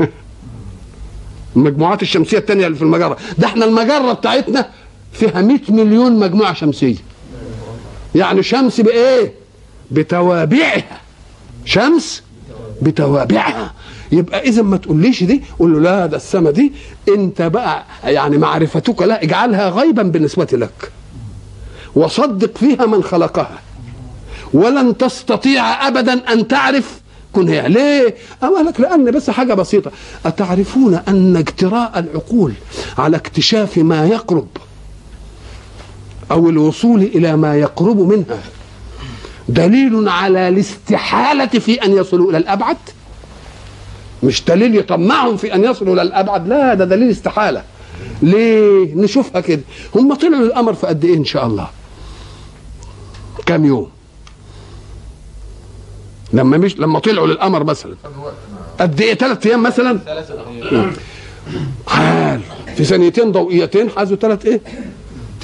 المجموعات 1.56 2.02
الشمسية 2.02 2.38
الثانية 2.38 2.66
اللي 2.66 2.76
في 2.76 2.82
المجرة. 2.82 3.16
ده 3.38 3.46
إحنا 3.46 3.64
المجرة 3.64 4.12
بتاعتنا 4.12 4.68
فيها 5.12 5.42
100 5.42 5.58
مليون 5.68 6.18
مجموعة 6.18 6.54
شمسية. 6.54 6.96
يعني 8.14 8.42
شمس 8.42 8.80
بإيه؟ 8.80 9.32
بتوابعها. 9.90 11.00
شمس 11.64 12.22
بتوابعها. 12.82 13.74
يبقى 14.12 14.40
إذا 14.48 14.62
ما 14.62 14.76
تقوليش 14.76 15.24
دي 15.24 15.42
قول 15.58 15.72
له 15.72 15.80
لا 15.80 16.06
ده 16.06 16.16
السما 16.16 16.50
دي 16.50 16.72
أنت 17.08 17.42
بقى 17.42 17.84
يعني 18.04 18.38
معرفتك 18.38 19.02
لا 19.02 19.22
اجعلها 19.22 19.68
غيبا 19.68 20.02
بالنسبة 20.02 20.48
لك. 20.52 20.92
وصدق 21.94 22.58
فيها 22.58 22.86
من 22.86 23.02
خلقها. 23.02 23.58
ولن 24.54 24.96
تستطيع 24.96 25.88
ابدا 25.88 26.32
أن 26.32 26.48
تعرف 26.48 27.00
كن 27.32 27.48
هي. 27.48 27.68
ليه؟ 27.68 28.14
أقول 28.42 28.66
لك 28.66 28.80
لأن 28.80 29.10
بس 29.10 29.30
حاجة 29.30 29.54
بسيطة. 29.54 29.90
أتعرفون 30.26 30.94
أن 31.08 31.36
اجتراء 31.36 31.98
العقول 31.98 32.52
على 32.98 33.16
اكتشاف 33.16 33.78
ما 33.78 34.06
يقرب 34.06 34.48
أو 36.30 36.48
الوصول 36.48 37.02
إلى 37.02 37.36
ما 37.36 37.56
يقرب 37.56 37.98
منها 38.00 38.40
دليل 39.48 40.08
على 40.08 40.48
الاستحالة 40.48 41.46
في 41.46 41.74
أن 41.84 41.92
يصلوا 41.96 42.30
إلى 42.30 42.38
الأبعد؟ 42.38 42.76
مش 44.22 44.44
دليل 44.44 44.76
يطمعهم 44.76 45.36
في 45.36 45.54
أن 45.54 45.64
يصلوا 45.64 45.94
إلى 45.94 46.02
الأبعد. 46.02 46.48
لا 46.48 46.74
ده 46.74 46.84
دليل 46.84 47.10
استحالة. 47.10 47.62
ليه؟ 48.22 48.94
نشوفها 48.94 49.40
كده. 49.40 49.62
هم 49.94 50.14
طلعوا 50.14 50.42
القمر 50.46 50.74
في 50.74 50.86
قد 50.86 51.04
إيه 51.04 51.16
إن 51.16 51.24
شاء 51.24 51.46
الله؟ 51.46 51.68
كام 53.46 53.64
يوم؟ 53.64 53.90
لما 56.32 56.56
مش 56.58 56.78
لما 56.78 56.98
طلعوا 56.98 57.26
للقمر 57.26 57.64
مثلا. 57.64 57.94
قد 58.80 59.00
إيه؟ 59.00 59.14
ثلاث 59.14 59.46
أيام 59.46 59.62
مثلا؟ 59.62 59.98
حال. 61.86 62.40
في 62.76 62.84
ثانيتين 62.84 63.32
ضوئيتين 63.32 63.90
حازوا 63.90 64.16
ثلاث 64.16 64.46
إيه؟ 64.46 64.60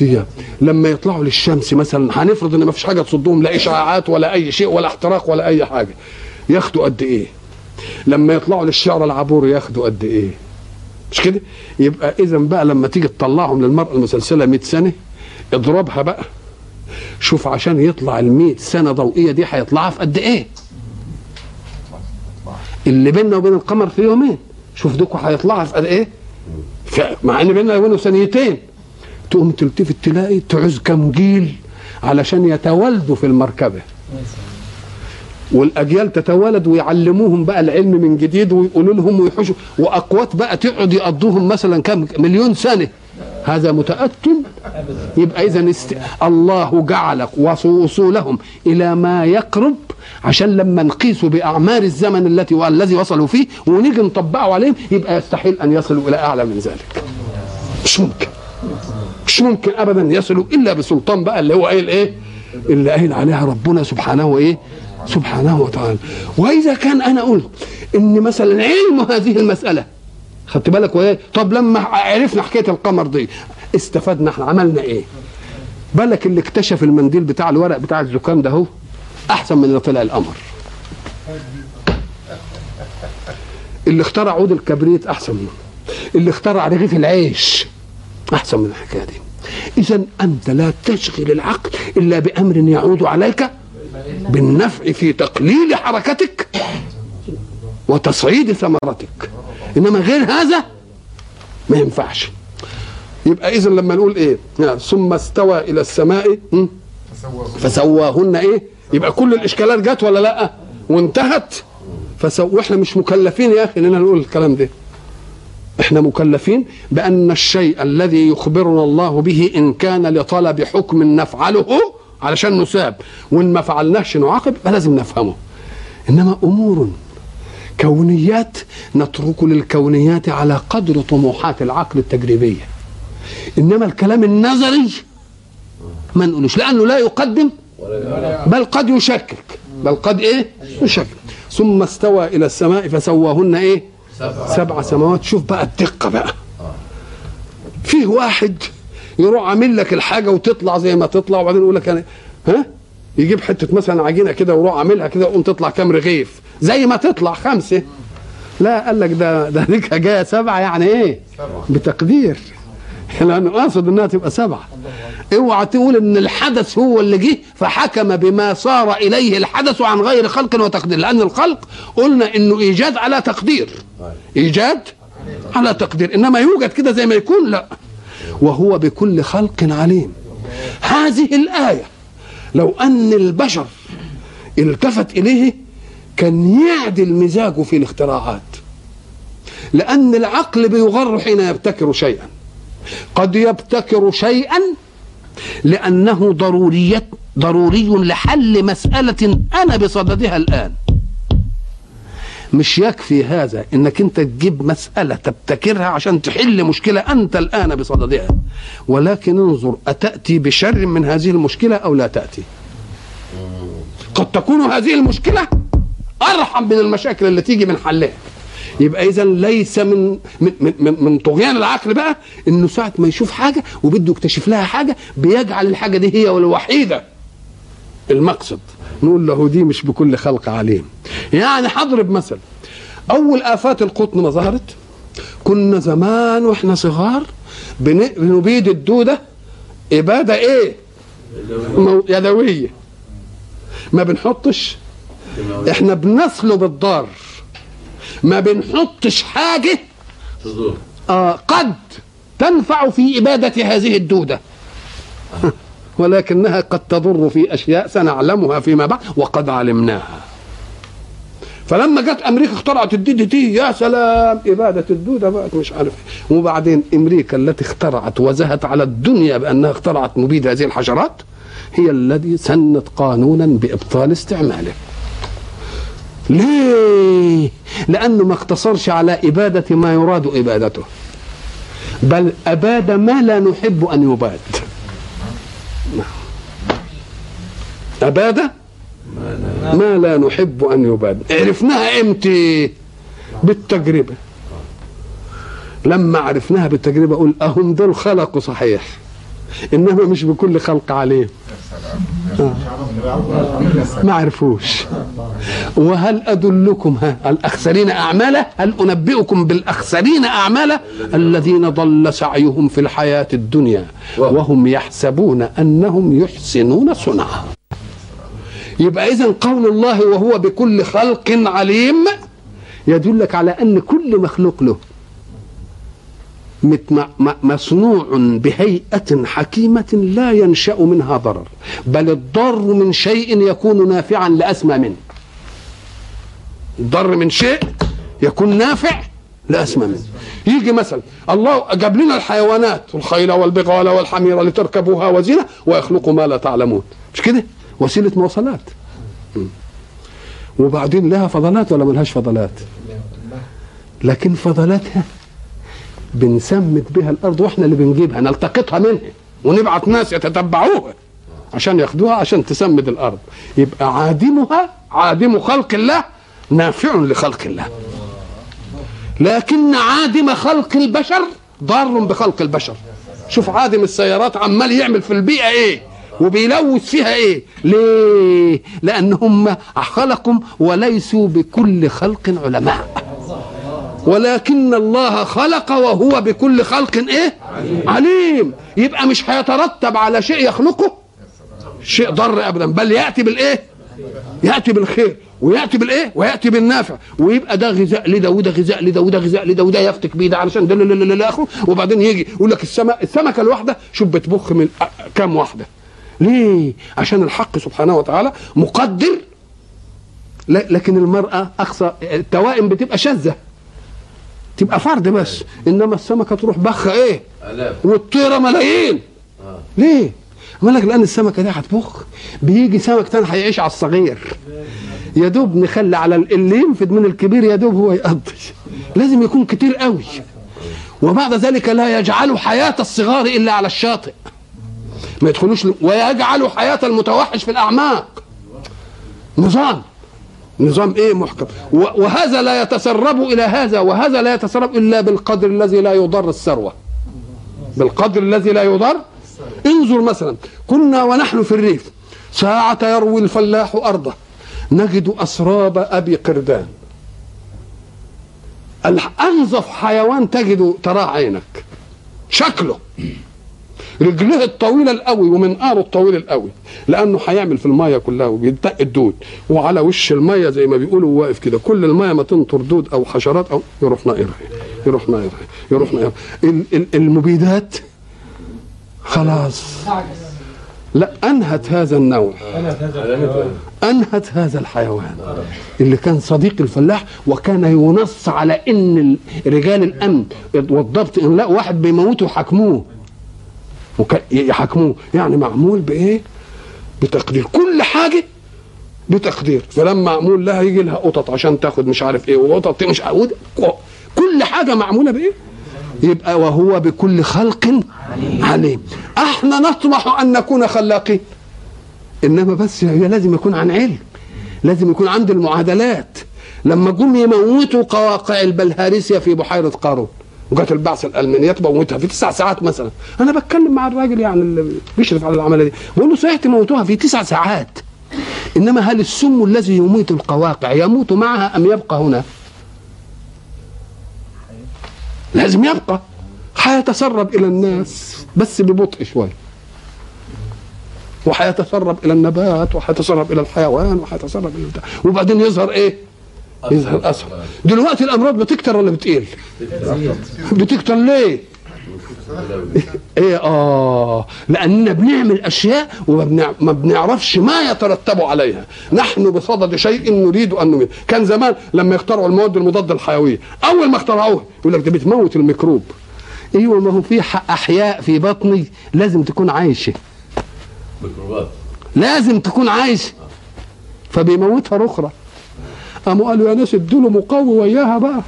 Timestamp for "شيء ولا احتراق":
4.52-5.30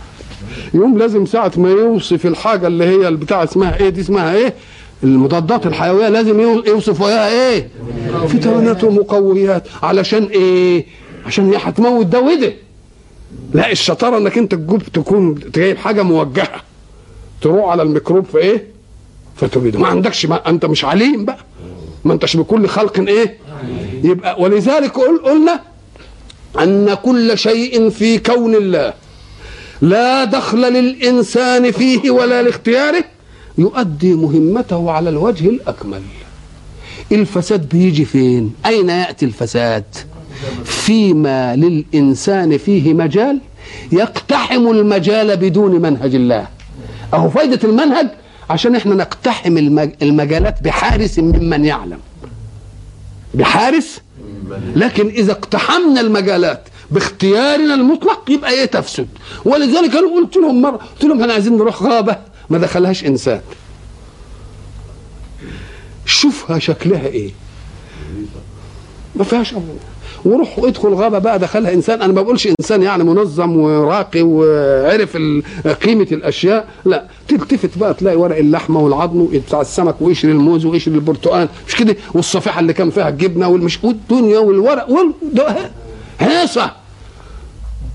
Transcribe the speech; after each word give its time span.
يوم 0.74 0.98
لازم 0.98 1.26
ساعة 1.26 1.52
ما 1.56 1.70
يوصف 1.70 2.26
الحاجة 2.26 2.66
اللي 2.66 2.84
هي 2.84 3.08
البتاع 3.08 3.44
اسمها 3.44 3.80
إيه 3.80 3.88
دي 3.88 4.00
اسمها 4.00 4.34
إيه؟ 4.34 4.54
المضادات 5.04 5.66
الحيوية 5.66 6.08
لازم 6.08 6.40
يو- 6.40 6.62
يوصف 6.66 7.00
وياها 7.00 7.28
إيه؟ 7.50 7.68
فيتامينات 8.28 8.84
ومقويات. 8.84 9.68
علشان 9.82 10.24
إيه؟ 10.24 10.86
عشان 11.26 11.50
هي 11.52 11.56
هتموت 11.62 12.06
ده 12.06 12.20
وده. 12.20 12.52
لا 13.54 13.72
الشطارة 13.72 14.18
إنك 14.18 14.38
أنت 14.38 14.54
تجيب 14.54 14.82
تكون 14.82 15.34
جايب 15.54 15.76
حاجة 15.76 16.02
موجهة. 16.02 16.48
تروح 17.40 17.68
على 17.70 17.82
الميكروب 17.82 18.24
في 18.24 18.38
إيه؟ 18.38 18.64
فتبيده 19.36 19.78
ما 19.78 19.86
عندكش 19.88 20.26
ما 20.26 20.48
أنت 20.48 20.64
مش 20.66 20.84
عليم 20.84 21.24
بقى. 21.24 21.38
ما 22.04 22.12
أنتش 22.12 22.36
بكل 22.36 22.66
خلق 22.68 22.98
إيه؟ 23.00 23.36
يبقى 24.04 24.40
ولذلك 24.42 24.92
قل 24.98 25.18
قلنا 25.24 25.60
أن 26.62 26.94
كل 26.94 27.38
شيء 27.38 27.90
في 27.90 28.18
كون 28.18 28.54
الله 28.54 28.92
لا 29.82 30.24
دخل 30.24 30.72
للإنسان 30.72 31.70
فيه 31.70 32.10
ولا 32.10 32.42
لاختياره 32.42 33.04
يؤدي 33.58 34.14
مهمته 34.14 34.90
على 34.90 35.10
الوجه 35.10 35.48
الأكمل. 35.48 36.02
الفساد 37.12 37.68
بيجي 37.68 38.04
فين؟ 38.04 38.54
أين 38.66 38.88
يأتي 38.88 39.24
الفساد؟ 39.26 39.84
فيما 40.64 41.56
للإنسان 41.56 42.58
فيه 42.58 42.94
مجال 42.94 43.38
يقتحم 43.92 44.68
المجال 44.70 45.36
بدون 45.36 45.82
منهج 45.82 46.14
الله. 46.14 46.46
أهو 47.14 47.30
فايدة 47.30 47.68
المنهج 47.68 48.06
عشان 48.50 48.76
إحنا 48.76 48.94
نقتحم 48.94 49.58
المج- 49.58 50.02
المجالات 50.02 50.62
بحارس 50.62 51.18
ممن 51.18 51.64
يعلم. 51.64 51.98
بحارس 53.34 54.00
لكن 54.76 55.08
إذا 55.08 55.32
اقتحمنا 55.32 56.00
المجالات 56.00 56.68
باختيارنا 56.90 57.74
المطلق 57.74 58.30
يبقى 58.30 58.50
إيه 58.50 58.64
تفسد. 58.64 59.08
ولذلك 59.44 59.96
أنا 59.96 60.14
قلت 60.14 60.36
لهم 60.36 60.62
مرة 60.62 60.76
قلت 60.76 61.04
لهم 61.04 61.20
إحنا 61.20 61.32
عايزين 61.32 61.56
نروح 61.56 61.82
غابة 61.82 62.16
ما 62.50 62.58
دخلهاش 62.58 63.04
إنسان. 63.04 63.40
شوفها 66.06 66.58
شكلها 66.58 67.06
إيه. 67.06 67.30
ما 69.16 69.24
فيهاش 69.24 69.52
أمر. 69.52 69.76
وروح 70.24 70.58
ادخل 70.58 70.88
غابة 70.88 71.18
بقى 71.18 71.38
دخلها 71.38 71.72
إنسان. 71.74 72.02
أنا 72.02 72.12
ما 72.12 72.22
بقولش 72.22 72.48
إنسان 72.60 72.82
يعني 72.82 73.04
منظم 73.04 73.56
وراقي 73.56 74.22
وعرف 74.22 75.16
قيمة 75.82 76.06
الأشياء. 76.12 76.68
لا 76.84 77.04
تلتفت 77.28 77.78
بقى 77.78 77.94
تلاقي 77.94 78.16
ورق 78.16 78.36
اللحمة 78.36 78.80
والعظم 78.80 79.26
بتاع 79.26 79.60
السمك 79.60 79.94
وقشر 80.00 80.28
الموز 80.28 80.64
وقشر 80.64 80.90
البرتقال. 80.92 81.48
مش 81.68 81.76
كده؟ 81.76 81.96
والصفيحة 82.14 82.60
اللي 82.60 82.72
كان 82.72 82.90
فيها 82.90 83.08
الجبنة 83.08 83.48
والمش 83.48 83.84
والدنيا 83.84 84.38
والورق 84.38 84.86
هيصه 86.20 86.70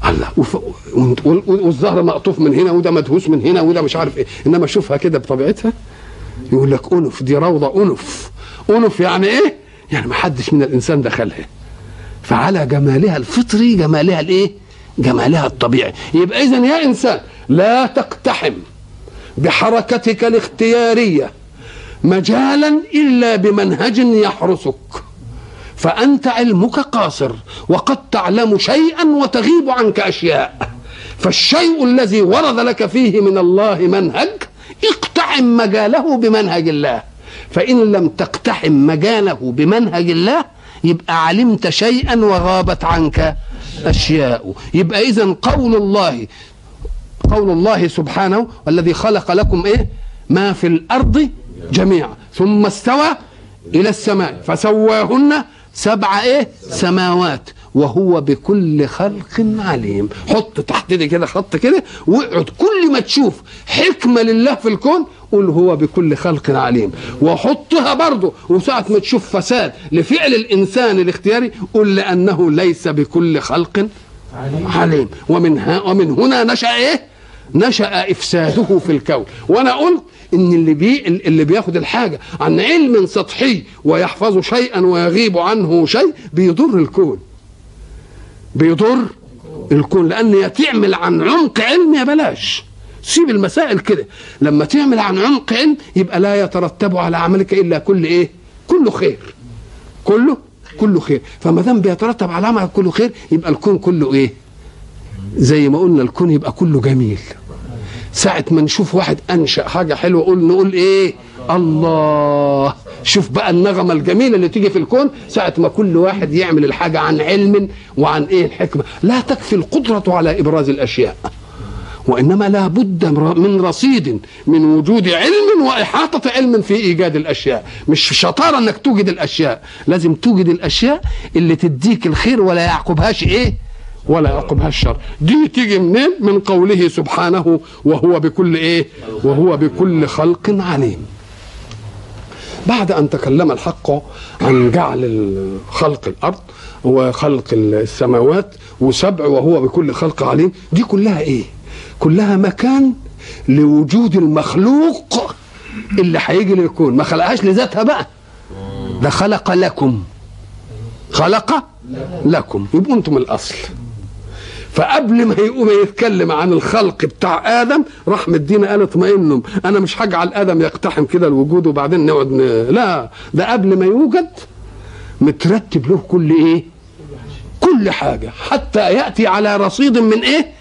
الله 0.10 0.28
وف... 0.38 0.56
وال- 0.96 1.16
وال- 1.26 1.44
والزهر 1.66 2.04
مقطوف 2.04 2.40
من 2.40 2.54
هنا 2.54 2.72
وده 2.72 2.92
مدهوس 2.92 3.30
من 3.30 3.42
هنا 3.42 3.62
وده 3.62 3.82
مش 3.82 3.96
عارف 3.96 4.18
إيه. 4.18 4.26
إنما 4.48 4.68
شوفها 4.68 4.98
كده 4.98 5.20
بطبيعتها. 5.20 5.74
يقول 6.54 6.72
لك 6.72 6.94
أنف 6.94 7.24
دي 7.24 7.36
روضة 7.38 7.84
أنف. 7.84 8.32
أنف 8.70 9.00
يعني 9.00 9.28
إيه؟ 9.28 9.56
يعني 9.92 10.08
ما 10.08 10.14
حدش 10.14 10.54
من 10.54 10.64
الإنسان 10.64 11.02
دخلها. 11.02 11.46
فعلى 12.24 12.66
جمالها 12.66 13.18
الفطري 13.18 13.76
جمالها 13.76 14.20
الإيه؟ 14.20 14.52
جمالها 14.98 15.46
الطبيعي. 15.46 15.94
يبقى 16.14 16.44
اذا 16.44 16.58
يا 16.58 16.84
إنسان 16.84 17.20
لا 17.50 17.86
تقتحم 17.86 18.54
بحركتك 19.38 20.24
الاختيارية 20.24 21.32
مجالا 22.04 22.82
إلا 22.94 23.36
بمنهج 23.36 23.98
يحرسك. 23.98 24.76
فأنت 25.76 26.28
علمك 26.28 26.80
قاصر 26.80 27.32
وقد 27.70 28.10
تعلم 28.10 28.58
شيئا 28.58 29.04
وتغيب 29.06 29.70
عنك 29.70 30.00
أشياء. 30.00 30.70
فالشيء 31.20 31.84
الذي 31.84 32.22
ورد 32.22 32.60
لك 32.60 32.86
فيه 32.86 33.22
من 33.22 33.38
الله 33.38 33.78
منهج 33.78 34.30
اقتحم 34.92 35.44
مجاله 35.44 36.18
بمنهج 36.18 36.70
الله. 36.70 37.04
فإن 37.52 37.92
لم 37.92 38.10
تقتحم 38.10 38.72
مجاله 38.72 39.38
بمنهج 39.42 40.10
الله 40.10 40.46
يبقى 40.84 41.28
علمت 41.28 41.70
شيئا 41.70 42.16
وغابت 42.16 42.84
عنك 42.84 43.36
أشياء. 43.86 44.54
يبقى 44.74 45.02
اذا 45.02 45.36
قول 45.42 45.76
الله 45.76 46.28
قول 47.32 47.50
الله 47.50 47.88
سبحانه 47.88 48.48
والذي 48.66 48.94
خلق 48.94 49.32
لكم 49.32 49.66
إيه؟ 49.66 49.88
ما 50.30 50.54
في 50.54 50.68
الأرض 50.68 51.30
جميعا. 51.72 52.14
ثم 52.34 52.66
استوى 52.66 53.08
إلى 53.76 53.90
السماء. 53.90 54.42
فسواهن 54.48 55.34
سبع 55.74 56.22
إيه؟ 56.22 56.50
سماوات. 56.70 57.50
وهو 57.76 58.22
بكل 58.22 58.88
خلق 58.88 59.46
عليم. 59.60 60.10
حط 60.30 60.62
تحت 60.62 60.94
كده 60.94 61.26
خط 61.26 61.56
كده 61.56 61.84
واقعد. 62.08 62.50
كل 62.58 62.92
ما 62.92 63.00
تشوف 63.00 63.34
حكمة 63.68 64.22
لله 64.22 64.56
في 64.56 64.68
الكون 64.68 65.06
قول 65.32 65.50
هو 65.50 65.76
بكل 65.76 66.16
خلق 66.16 66.50
عليم. 66.50 66.92
وحطها 67.22 67.94
برضه 67.94 68.34
وساعة 68.50 68.86
ما 68.90 69.00
تشوف 69.00 69.38
فساد 69.38 69.74
لفعل 69.92 70.34
الإنسان 70.34 71.00
الاختياري 71.00 71.52
قل 71.74 71.96
لأنه 71.96 72.52
ليس 72.52 72.88
بكل 72.88 73.40
خلق 73.40 73.88
عليم. 74.76 75.10
ومن 75.30 75.80
ومن 75.86 76.12
هنا 76.12 76.44
نشأ 76.44 76.76
إيه؟ 76.76 77.02
نشأ 77.56 78.12
إفساده 78.12 78.80
في 78.80 78.92
الكون. 78.92 79.26
وأنا 79.48 79.74
قلت 79.74 80.04
إن 80.34 80.54
اللي 80.54 80.74
بي 80.74 81.08
اللي 81.08 81.44
بياخد 81.44 81.78
الحاجة 81.78 82.20
عن 82.40 82.60
علم 82.60 83.06
سطحي 83.06 83.64
ويحفظ 83.84 84.40
شيئا 84.40 84.80
ويغيب 84.80 85.38
عنه 85.38 85.86
شيء 85.86 86.14
بيضر 86.34 86.80
الكون. 86.80 87.20
بيضر 88.56 88.98
الكون 89.72 90.10
لأن 90.10 90.34
يا 90.34 90.48
تعمل 90.48 90.94
عن 90.94 91.22
عمق 91.22 91.62
علم 91.62 91.94
يا 91.94 92.04
بلاش. 92.04 92.64
سيب 93.04 93.30
المسائل 93.30 93.80
كده. 93.80 94.06
لما 94.42 94.66
تعمل 94.66 95.00
عن 95.00 95.18
عمق 95.18 95.54
علم 95.54 95.78
يبقى 95.96 96.20
لا 96.20 96.42
يترتب 96.44 96.98
على 96.98 97.18
عملك 97.18 97.54
إلا 97.54 97.80
كل 97.80 98.04
إيه؟ 98.04 98.30
كله 98.68 98.92
خير. 98.92 99.18
كله؟ 100.04 100.38
كله 100.80 101.00
خير. 101.00 101.22
فما 101.40 101.62
دام 101.62 101.82
بيترتب 101.82 102.32
على 102.32 102.48
عملك 102.48 102.72
كله 102.72 102.92
خير 102.92 103.12
يبقى 103.32 103.52
الكون 103.52 103.78
كله 103.78 104.14
إيه؟ 104.14 104.34
زي 105.36 105.70
ما 105.70 105.80
قلنا 105.80 106.02
الكون 106.02 106.32
يبقى 106.32 106.52
كله 106.52 106.82
جميل. 106.82 107.20
ساعة 108.14 108.46
ما 108.52 108.62
نشوف 108.62 108.96
واحد 108.96 109.18
أنشأ 109.30 109.68
حاجة 109.68 109.94
حلوة 109.96 110.24
قول 110.24 110.48
نقول 110.48 110.74
إيه؟ 110.74 111.14
الله. 111.50 112.74
شوف 113.04 113.30
بقى 113.30 113.50
النغمة 113.50 113.94
الجميلة 113.94 114.36
اللي 114.36 114.50
تيجي 114.50 114.70
في 114.70 114.80
الكون 114.80 115.10
ساعة 115.28 115.54
ما 115.58 115.68
كل 115.68 115.98
واحد 115.98 116.34
يعمل 116.34 116.66
الحاجة 116.66 117.00
عن 117.00 117.22
علم 117.22 117.70
وعن 117.98 118.24
إيه؟ 118.24 118.46
الحكمة. 118.46 118.84
لا 119.04 119.22
تكفي 119.22 119.56
القدرة 119.56 120.04
على 120.08 120.40
إبراز 120.40 120.70
الأشياء. 120.70 121.16
وإنما 122.10 122.50
لا 122.50 122.68
بد 122.68 123.06
من 123.40 123.62
رصيد 123.62 124.20
من 124.48 124.66
وجود 124.66 125.10
علم 125.10 125.66
وإحاطة 125.68 126.32
علم 126.36 126.62
في 126.62 126.76
إيجاد 126.76 127.16
الأشياء. 127.16 127.66
مش 127.88 128.02
شطارة 128.20 128.58
أنك 128.58 128.78
توجد 128.78 129.10
الأشياء. 129.10 129.62
لازم 129.88 130.14
توجد 130.14 130.48
الأشياء 130.50 131.02
اللي 131.36 131.56
تديك 131.56 132.08
الخير 132.08 132.42
ولا 132.42 132.62
يعقبهاش 132.62 133.24
إيه؟ 133.24 133.54
ولا 134.08 134.30
يعقبها 134.30 134.68
الشر 134.68 134.98
دي 135.22 135.48
تيجي 135.48 135.80
منين؟ 135.80 136.12
من 136.20 136.40
قوله 136.40 136.88
سبحانه 136.88 137.60
وهو 137.86 138.20
بكل 138.20 138.56
إيه؟ 138.56 138.86
وهو 139.24 139.58
بكل 139.58 140.08
خلق 140.08 140.50
عليم. 140.60 141.06
بعد 142.68 142.92
أن 142.92 143.10
تكلم 143.10 143.52
الحق 143.52 143.92
عن 144.42 144.72
جعل 144.72 145.58
خلق 145.70 146.08
الأرض 146.08 146.40
وخلق 146.84 147.44
السماوات 147.54 148.56
وسبع 148.82 149.26
وهو 149.26 149.62
بكل 149.62 149.94
خلق 149.94 150.24
عليم 150.24 150.52
دي 150.72 150.84
كلها 150.84 151.20
إيه؟ 151.20 151.44
كلها 152.00 152.38
مكان 152.38 152.94
لوجود 153.48 154.16
المخلوق 154.16 155.36
اللي 156.00 156.20
هيجي 156.26 156.56
للكون 156.56 156.96
ما 156.96 157.04
خلقهاش 157.04 157.44
لذاتها 157.44 157.84
بقى. 157.84 158.08
ده 159.02 159.10
خلق 159.10 159.52
لكم. 159.52 160.04
خلق 161.12 161.64
لكم. 162.26 162.68
يبقوا 162.74 162.96
أنتم 162.96 163.18
الأصل. 163.18 163.56
فقبل 164.74 165.26
ما 165.26 165.34
يقوم 165.34 165.70
يتكلم 165.84 166.32
عن 166.32 166.54
الخلق 166.54 167.06
بتاع 167.06 167.62
آدم 167.62 167.84
راح 168.08 168.30
مدينا 168.30 168.70
قال 168.70 168.82
اطمئنوا. 168.82 169.42
أنا 169.66 169.80
مش 169.80 170.02
هجعل 170.02 170.34
آدم 170.34 170.62
يقتحم 170.62 171.06
كده 171.06 171.28
الوجود 171.28 171.68
وبعدين 171.68 172.06
نقعد 172.06 172.32
ن... 172.32 172.38
لا. 172.70 173.10
ده 173.34 173.52
قبل 173.52 173.80
ما 173.80 173.86
يوجد 173.86 174.30
مترتب 175.22 175.88
له 175.90 175.98
كل 176.08 176.32
إيه؟ 176.32 176.64
كل 177.60 177.92
حاجة. 177.92 178.30
حتى 178.50 178.80
يأتي 178.94 179.28
على 179.28 179.58
رصيد 179.58 179.98
من 179.98 180.22
إيه؟ 180.24 180.59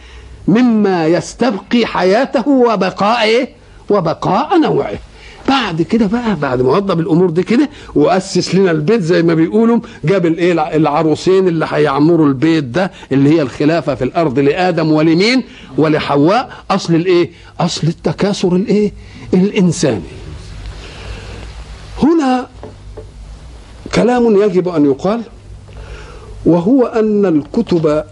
مما 0.49 1.07
يستبقي 1.07 1.86
حياته 1.86 2.49
وبقاء 2.49 3.22
إيه؟ 3.22 3.49
وبقاء 3.90 4.59
نوعه. 4.61 4.99
بعد 5.49 5.82
كده 5.82 6.07
بقى 6.07 6.36
بعد 6.36 6.62
ما 6.62 6.70
وضب 6.70 7.01
الأمور 7.01 7.30
دي 7.30 7.42
كده 7.42 7.70
وأسس 7.94 8.55
لنا 8.55 8.70
البيت 8.70 9.01
زي 9.01 9.22
ما 9.22 9.34
بيقولوا 9.34 9.80
جاب 10.05 10.26
الايه 10.26 10.76
العروسين 10.76 11.49
اللي 11.49 11.66
هيعمروا 11.70 12.26
البيت 12.26 12.64
ده 12.64 12.90
اللي 13.12 13.30
هي 13.30 13.42
الخلافة 13.42 13.94
في 13.94 14.05
الأرض 14.05 14.38
لآدم 14.38 14.92
ولمين؟ 14.92 15.42
ولحواء. 15.78 16.51
أصل 16.70 16.94
الايه 16.94 17.30
أصل 17.61 17.86
التكاثر 17.86 18.57
الايه 18.57 18.92
الإنساني. 19.34 20.03
هنا 22.03 22.46
كلام 23.94 24.42
يجب 24.42 24.68
أن 24.68 24.84
يقال 24.84 25.20
وهو 26.46 26.86
أن 26.86 27.26
الكتب 27.26 28.05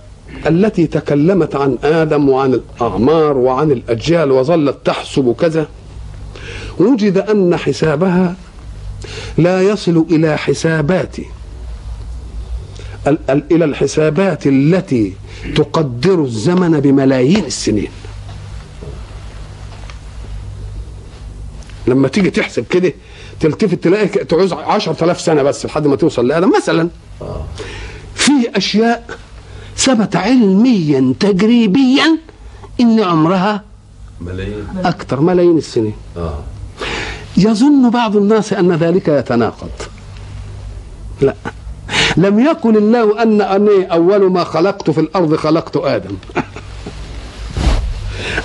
التي 0.46 0.86
تكلمت 0.86 1.56
عن 1.56 1.78
آدم 1.84 2.28
وعن 2.28 2.54
الأعمار 2.54 3.36
وعن 3.36 3.70
الأجيال 3.72 4.32
وظلت 4.32 4.76
تحسب 4.84 5.36
كذا 5.40 5.68
وجد 6.78 7.18
أن 7.18 7.56
حسابها 7.56 8.34
لا 9.38 9.62
يصل 9.62 10.06
إلى 10.10 10.38
حسابات 10.38 11.16
إلى 13.30 13.64
الحسابات 13.64 14.46
التي 14.46 15.12
تقدر 15.56 16.22
الزمن 16.22 16.80
بملايين 16.80 17.44
السنين. 17.44 17.88
لما 21.86 22.08
تيجي 22.08 22.30
تحسب 22.30 22.64
كده 22.70 22.92
تلتفت 23.40 23.84
تلاقي 23.84 24.06
تعوز 24.06 24.52
10000 24.52 25.20
سنة 25.20 25.42
بس 25.42 25.66
لحد 25.66 25.86
ما 25.86 25.96
توصل 25.96 26.28
لآدم 26.28 26.52
مثلا. 26.56 26.88
في 28.14 28.32
أشياء 28.56 29.18
ثبت 29.76 30.16
علميا 30.16 31.14
تجريبيا 31.20 32.18
إن 32.80 33.00
عمرها 33.00 33.64
ملايين. 34.20 34.66
أكثر 34.84 35.20
ملايين 35.20 35.58
السنين. 35.58 35.94
آه. 36.16 36.44
يظن 37.36 37.90
بعض 37.90 38.16
الناس 38.16 38.52
أن 38.52 38.72
ذلك 38.72 39.08
يتناقض. 39.08 39.70
لا. 41.20 41.34
لم 42.16 42.40
يقل 42.40 42.76
الله 42.76 43.22
أن 43.22 43.40
أني 43.40 43.92
أول 43.92 44.32
ما 44.32 44.44
خلقت 44.44 44.90
في 44.90 45.00
الأرض 45.00 45.36
خلقت 45.36 45.76
آدم. 45.76 46.16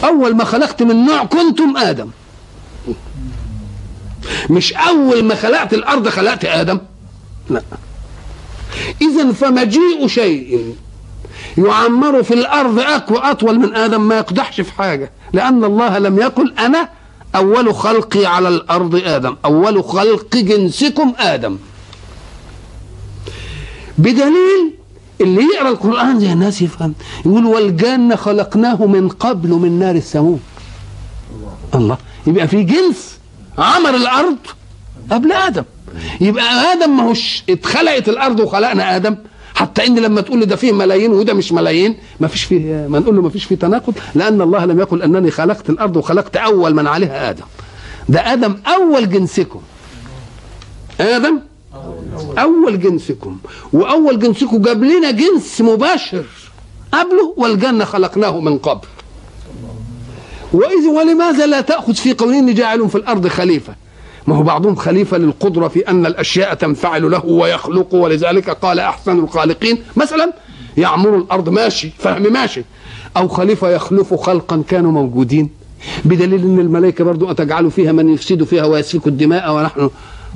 أول 0.03 0.35
ما 0.35 0.43
خلقت 0.43 0.83
من 0.83 1.05
نوع 1.05 1.23
كنتم 1.23 1.77
آدم. 1.77 2.09
مش 4.49 4.73
أول 4.73 5.23
ما 5.23 5.35
خلقت 5.35 5.73
الأرض 5.73 6.09
خلقت 6.09 6.45
آدم. 6.45 6.79
لا. 7.49 7.61
اذا 9.01 9.31
فمجيء 9.31 10.07
شيء 10.07 10.75
يعمر 11.57 12.23
في 12.23 12.33
الأرض 12.33 12.79
اقوى 12.79 13.17
أطول 13.19 13.59
من 13.59 13.75
آدم 13.75 14.01
ما 14.07 14.17
يقدحش 14.17 14.61
في 14.61 14.71
حاجة. 14.73 15.11
لأن 15.33 15.63
الله 15.63 15.97
لم 15.99 16.19
يقل 16.19 16.53
أنا 16.59 16.89
أول 17.35 17.75
خلقي 17.75 18.25
على 18.25 18.47
الأرض 18.47 18.95
آدم 19.05 19.35
أول 19.45 19.83
خلق 19.83 20.35
جنسكم 20.35 21.13
آدم. 21.19 21.57
بدليل 23.97 24.73
اللي 25.21 25.41
يقرأ 25.55 25.69
القرآن 25.69 26.19
زي 26.19 26.33
الناس 26.33 26.61
يفهم 26.61 26.93
يقول 27.25 27.45
والجنه 27.45 28.15
خلقناه 28.15 28.85
من 28.85 29.09
قبل 29.09 29.49
من 29.49 29.79
نار 29.79 29.95
السموم. 29.95 30.39
الله 31.75 31.97
يبقى 32.27 32.47
في 32.47 32.63
جنس 32.63 33.17
عمر 33.57 33.95
الأرض 33.95 34.37
قبل 35.11 35.31
آدم. 35.31 35.63
يبقى 36.21 36.73
آدم 36.73 36.97
ما 36.97 37.03
هوش 37.03 37.43
اتخلقت 37.49 38.09
الأرض 38.09 38.39
وخلقنا 38.39 38.95
آدم. 38.95 39.15
حتى 39.61 39.87
إن 39.87 39.99
لما 39.99 40.21
تقول 40.21 40.39
لي 40.39 40.45
ده 40.45 40.55
فيه 40.55 40.71
ملايين 40.71 41.11
وده 41.11 41.33
مش 41.33 41.51
ملايين 41.51 41.97
ما 42.19 42.27
فيش 42.27 42.43
فيه 42.43 42.87
ما 42.89 42.99
نقول 42.99 43.15
له 43.15 43.21
ما 43.21 43.29
فيش 43.29 43.45
فيه 43.45 43.55
تناقض 43.55 43.93
لأن 44.15 44.41
الله 44.41 44.65
لم 44.65 44.79
يقل 44.79 45.01
أنني 45.01 45.31
خلقت 45.31 45.69
الأرض 45.69 45.97
وخلقت 45.97 46.37
أول 46.37 46.75
من 46.75 46.87
عليها 46.87 47.29
آدم. 47.29 47.43
ده 48.09 48.33
آدم 48.33 48.55
أول 48.67 49.09
جنسكم. 49.09 49.61
آدم 51.01 51.39
أول 52.39 52.79
جنسكم. 52.79 53.37
وأول 53.73 54.19
جنسكم 54.19 54.61
جاب 54.61 54.83
لنا 54.83 55.11
جنس 55.11 55.61
مباشر 55.61 56.25
قبله 56.91 57.33
والجنة 57.37 57.85
خلقناه 57.85 58.39
من 58.39 58.57
قبل. 58.57 58.87
وإذ 60.53 60.87
ولماذا 60.87 61.45
لا 61.45 61.61
تأخذ 61.61 61.93
في 61.93 62.13
قولين 62.13 62.53
جاعل 62.53 62.89
في 62.89 62.95
الأرض 62.95 63.27
خليفة؟ 63.27 63.73
ما 64.27 64.35
هو 64.35 64.43
بعضهم 64.43 64.75
خليفة 64.75 65.17
للقدرة 65.17 65.67
في 65.67 65.79
أن 65.87 66.05
الأشياء 66.05 66.53
تنفعل 66.53 67.11
له 67.11 67.25
ويخلق 67.25 67.93
ولذلك 67.93 68.49
قال 68.49 68.79
أحسن 68.79 69.19
الخالقين. 69.19 69.83
مثلا 69.95 70.33
يعمر 70.77 71.17
الأرض 71.17 71.49
ماشي 71.49 71.89
فهم 71.97 72.33
ماشي. 72.33 72.63
أو 73.17 73.27
خليفة 73.27 73.69
يخلف 73.69 74.13
خلقا 74.13 74.63
كانوا 74.67 74.91
موجودين. 74.91 75.49
بدليل 76.05 76.41
أن 76.41 76.59
الملائكة 76.59 77.03
برضو 77.03 77.31
أتجعلوا 77.31 77.69
فيها 77.69 77.91
من 77.91 78.09
يفسد 78.09 78.43
فيها 78.43 78.65
ويسفك 78.65 79.07
الدماء 79.07 79.55
ونحن 79.55 79.89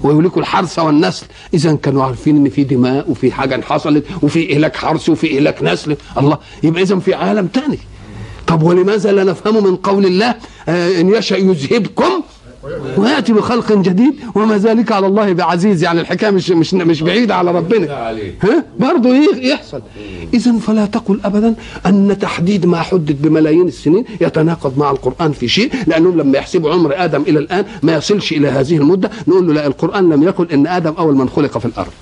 ويهلكوا 0.04 0.42
الحرث 0.42 0.80
والنسل. 0.80 1.26
اذا 1.54 1.76
كانوا 1.76 2.04
عارفين 2.04 2.36
إن 2.36 2.50
في 2.50 2.64
دماء 2.64 3.12
وفي 3.12 3.32
حاجة 3.32 3.62
حصلت 3.62 4.06
وفي 4.22 4.54
إهلاك 4.54 4.76
حرث 4.76 5.10
وفي 5.10 5.38
إهلاك 5.38 5.64
نسل. 5.64 5.98
الله 6.18 6.38
يبقى 6.64 6.82
اذا 6.82 7.00
في 7.00 7.14
عالم 7.14 7.48
تاني. 7.48 7.80
طب 8.48 8.64
ولماذا 8.64 9.12
لا 9.12 9.24
نفهم 9.24 9.64
من 9.64 9.76
قول 9.76 10.06
الله 10.06 10.36
آه 10.70 11.02
إن 11.02 11.10
يشاء 11.10 11.46
يذهبكم 11.46 12.22
ويأتي 12.97 13.34
بخلق 13.34 13.72
جديد 13.72 14.13
وما 14.36 14.57
ذلك 14.57 14.91
على 14.91 15.07
الله 15.07 15.34
بعزيز. 15.34 15.84
يعني 15.84 16.01
الحكاية 16.01 16.30
مش 16.30 16.49
مش 16.49 16.74
مش 16.74 17.01
بعيدة 17.01 17.36
على 17.36 17.51
ربنا. 17.51 18.11
ها؟ 18.43 18.63
برضه 18.80 19.16
يحصل. 19.41 19.82
اذا 20.34 20.53
فلا 20.59 20.86
تقل 20.86 21.20
ابدا 21.26 21.55
أن 21.86 22.18
تحديد 22.22 22.66
ما 22.66 22.82
حدد 22.82 23.22
بملايين 23.22 23.68
السنين 23.68 24.05
يتناقض 24.22 24.78
مع 24.78 24.91
القرآن 24.91 25.32
في 25.32 25.47
شيء 25.47 25.72
لأنهم 25.88 26.18
لما 26.18 26.38
يحسبوا 26.38 26.72
عمر 26.72 26.93
آدم 27.05 27.22
إلى 27.22 27.39
الآن 27.39 27.66
ما 27.84 27.95
يصلش 27.95 28.32
إلى 28.32 28.47
هذه 28.47 28.78
المدة. 28.78 29.11
نقول 29.28 29.47
له 29.47 29.53
لا 29.53 29.68
القرآن 29.68 30.09
لم 30.09 30.24
يقل 30.24 30.51
إن 30.51 30.68
آدم 30.68 30.93
أول 30.97 31.16
من 31.16 31.30
خلق 31.30 31.57
في 31.57 31.66
الأرض. 31.66 31.93